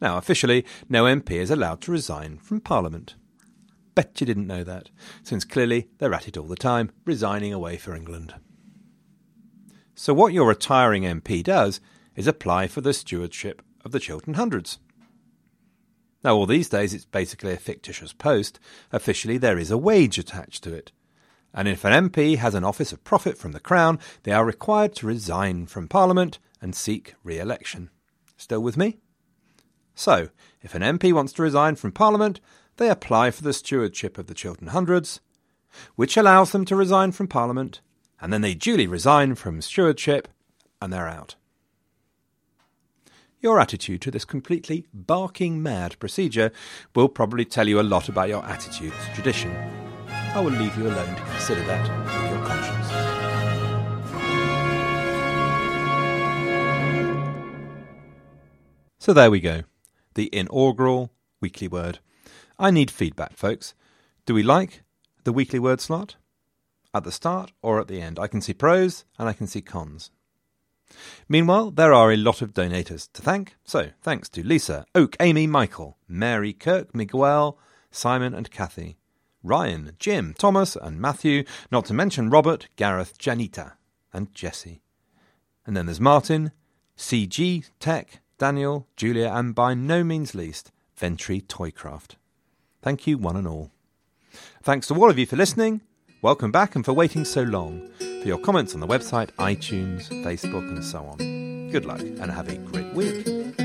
Now, 0.00 0.16
officially, 0.16 0.64
no 0.88 1.02
MP 1.02 1.32
is 1.32 1.50
allowed 1.50 1.80
to 1.80 1.90
resign 1.90 2.38
from 2.38 2.60
Parliament. 2.60 3.16
Bet 3.96 4.20
you 4.20 4.28
didn't 4.28 4.46
know 4.46 4.62
that, 4.62 4.90
since 5.24 5.44
clearly 5.44 5.88
they're 5.98 6.14
at 6.14 6.28
it 6.28 6.36
all 6.36 6.46
the 6.46 6.54
time, 6.54 6.92
resigning 7.04 7.52
away 7.52 7.78
for 7.78 7.96
England. 7.96 8.36
So, 9.96 10.14
what 10.14 10.32
your 10.32 10.46
retiring 10.46 11.02
MP 11.02 11.42
does 11.42 11.80
is 12.16 12.26
apply 12.26 12.66
for 12.66 12.80
the 12.80 12.92
stewardship 12.92 13.62
of 13.84 13.92
the 13.92 14.00
Chiltern 14.00 14.34
Hundreds. 14.34 14.78
Now, 16.22 16.36
all 16.36 16.46
these 16.46 16.70
days 16.70 16.94
it's 16.94 17.04
basically 17.04 17.52
a 17.52 17.58
fictitious 17.58 18.12
post. 18.12 18.58
Officially, 18.92 19.36
there 19.36 19.58
is 19.58 19.70
a 19.70 19.78
wage 19.78 20.18
attached 20.18 20.64
to 20.64 20.72
it. 20.72 20.90
And 21.52 21.68
if 21.68 21.84
an 21.84 22.10
MP 22.10 22.36
has 22.38 22.54
an 22.54 22.64
office 22.64 22.92
of 22.92 23.04
profit 23.04 23.36
from 23.36 23.52
the 23.52 23.60
Crown, 23.60 23.98
they 24.22 24.32
are 24.32 24.44
required 24.44 24.94
to 24.96 25.06
resign 25.06 25.66
from 25.66 25.86
Parliament 25.86 26.38
and 26.60 26.74
seek 26.74 27.14
re 27.22 27.38
election. 27.38 27.90
Still 28.36 28.60
with 28.60 28.76
me? 28.76 28.98
So, 29.94 30.30
if 30.62 30.74
an 30.74 30.82
MP 30.82 31.12
wants 31.12 31.32
to 31.34 31.42
resign 31.42 31.76
from 31.76 31.92
Parliament, 31.92 32.40
they 32.76 32.90
apply 32.90 33.30
for 33.30 33.42
the 33.42 33.52
stewardship 33.52 34.18
of 34.18 34.26
the 34.26 34.34
Chiltern 34.34 34.68
Hundreds, 34.68 35.20
which 35.94 36.16
allows 36.16 36.50
them 36.50 36.64
to 36.64 36.74
resign 36.74 37.12
from 37.12 37.28
Parliament, 37.28 37.80
and 38.20 38.32
then 38.32 38.40
they 38.40 38.54
duly 38.54 38.86
resign 38.86 39.34
from 39.34 39.60
stewardship, 39.60 40.26
and 40.80 40.92
they're 40.92 41.08
out. 41.08 41.36
Your 43.44 43.60
attitude 43.60 44.00
to 44.00 44.10
this 44.10 44.24
completely 44.24 44.86
barking 44.94 45.62
mad 45.62 45.98
procedure 45.98 46.50
will 46.94 47.10
probably 47.10 47.44
tell 47.44 47.68
you 47.68 47.78
a 47.78 47.82
lot 47.82 48.08
about 48.08 48.30
your 48.30 48.42
attitude 48.42 48.94
to 48.94 49.12
tradition. 49.12 49.54
I 50.08 50.40
will 50.40 50.50
leave 50.50 50.74
you 50.78 50.84
alone 50.84 51.14
to 51.14 51.22
consider 51.24 51.62
that 51.64 51.82
with 52.06 52.30
your 52.30 52.46
conscience. 52.46 52.88
So 58.98 59.12
there 59.12 59.30
we 59.30 59.40
go 59.40 59.64
the 60.14 60.34
inaugural 60.34 61.12
weekly 61.42 61.68
word. 61.68 61.98
I 62.58 62.70
need 62.70 62.90
feedback, 62.90 63.36
folks. 63.36 63.74
Do 64.24 64.32
we 64.32 64.42
like 64.42 64.84
the 65.24 65.34
weekly 65.34 65.58
word 65.58 65.82
slot? 65.82 66.16
At 66.94 67.04
the 67.04 67.12
start 67.12 67.52
or 67.60 67.78
at 67.78 67.88
the 67.88 68.00
end? 68.00 68.18
I 68.18 68.26
can 68.26 68.40
see 68.40 68.54
pros 68.54 69.04
and 69.18 69.28
I 69.28 69.34
can 69.34 69.46
see 69.46 69.60
cons. 69.60 70.10
Meanwhile, 71.28 71.72
there 71.72 71.92
are 71.92 72.12
a 72.12 72.16
lot 72.16 72.42
of 72.42 72.54
donators 72.54 73.10
to 73.12 73.22
thank, 73.22 73.56
so 73.64 73.90
thanks 74.02 74.28
to 74.30 74.46
Lisa, 74.46 74.84
Oak, 74.94 75.16
Amy, 75.20 75.46
Michael, 75.46 75.96
Mary, 76.08 76.52
Kirk, 76.52 76.94
Miguel, 76.94 77.58
Simon, 77.90 78.34
and 78.34 78.50
Kathy, 78.50 78.98
Ryan, 79.42 79.92
Jim, 79.98 80.34
Thomas, 80.36 80.76
and 80.76 81.00
Matthew, 81.00 81.44
not 81.70 81.84
to 81.86 81.94
mention 81.94 82.30
Robert, 82.30 82.68
Gareth, 82.76 83.18
Janita, 83.18 83.72
and 84.12 84.34
Jesse. 84.34 84.82
And 85.66 85.76
then 85.76 85.86
there's 85.86 86.00
Martin, 86.00 86.52
CG, 86.96 87.68
Tech, 87.80 88.20
Daniel, 88.38 88.86
Julia, 88.96 89.30
and 89.34 89.54
by 89.54 89.74
no 89.74 90.04
means 90.04 90.34
least, 90.34 90.72
Ventry 90.96 91.40
Toycraft. 91.40 92.16
Thank 92.82 93.06
you, 93.06 93.18
one 93.18 93.36
and 93.36 93.46
all. 93.46 93.70
Thanks 94.62 94.88
to 94.88 94.94
all 94.94 95.10
of 95.10 95.18
you 95.18 95.26
for 95.26 95.36
listening. 95.36 95.80
Welcome 96.22 96.52
back 96.52 96.74
and 96.74 96.84
for 96.84 96.92
waiting 96.92 97.24
so 97.24 97.42
long. 97.42 97.90
For 98.24 98.28
your 98.28 98.38
comments 98.38 98.72
on 98.72 98.80
the 98.80 98.86
website, 98.86 99.28
iTunes, 99.32 100.08
Facebook, 100.24 100.66
and 100.66 100.82
so 100.82 101.00
on. 101.00 101.68
Good 101.70 101.84
luck 101.84 102.00
and 102.00 102.30
have 102.30 102.48
a 102.48 102.56
great 102.56 102.90
week. 102.94 103.63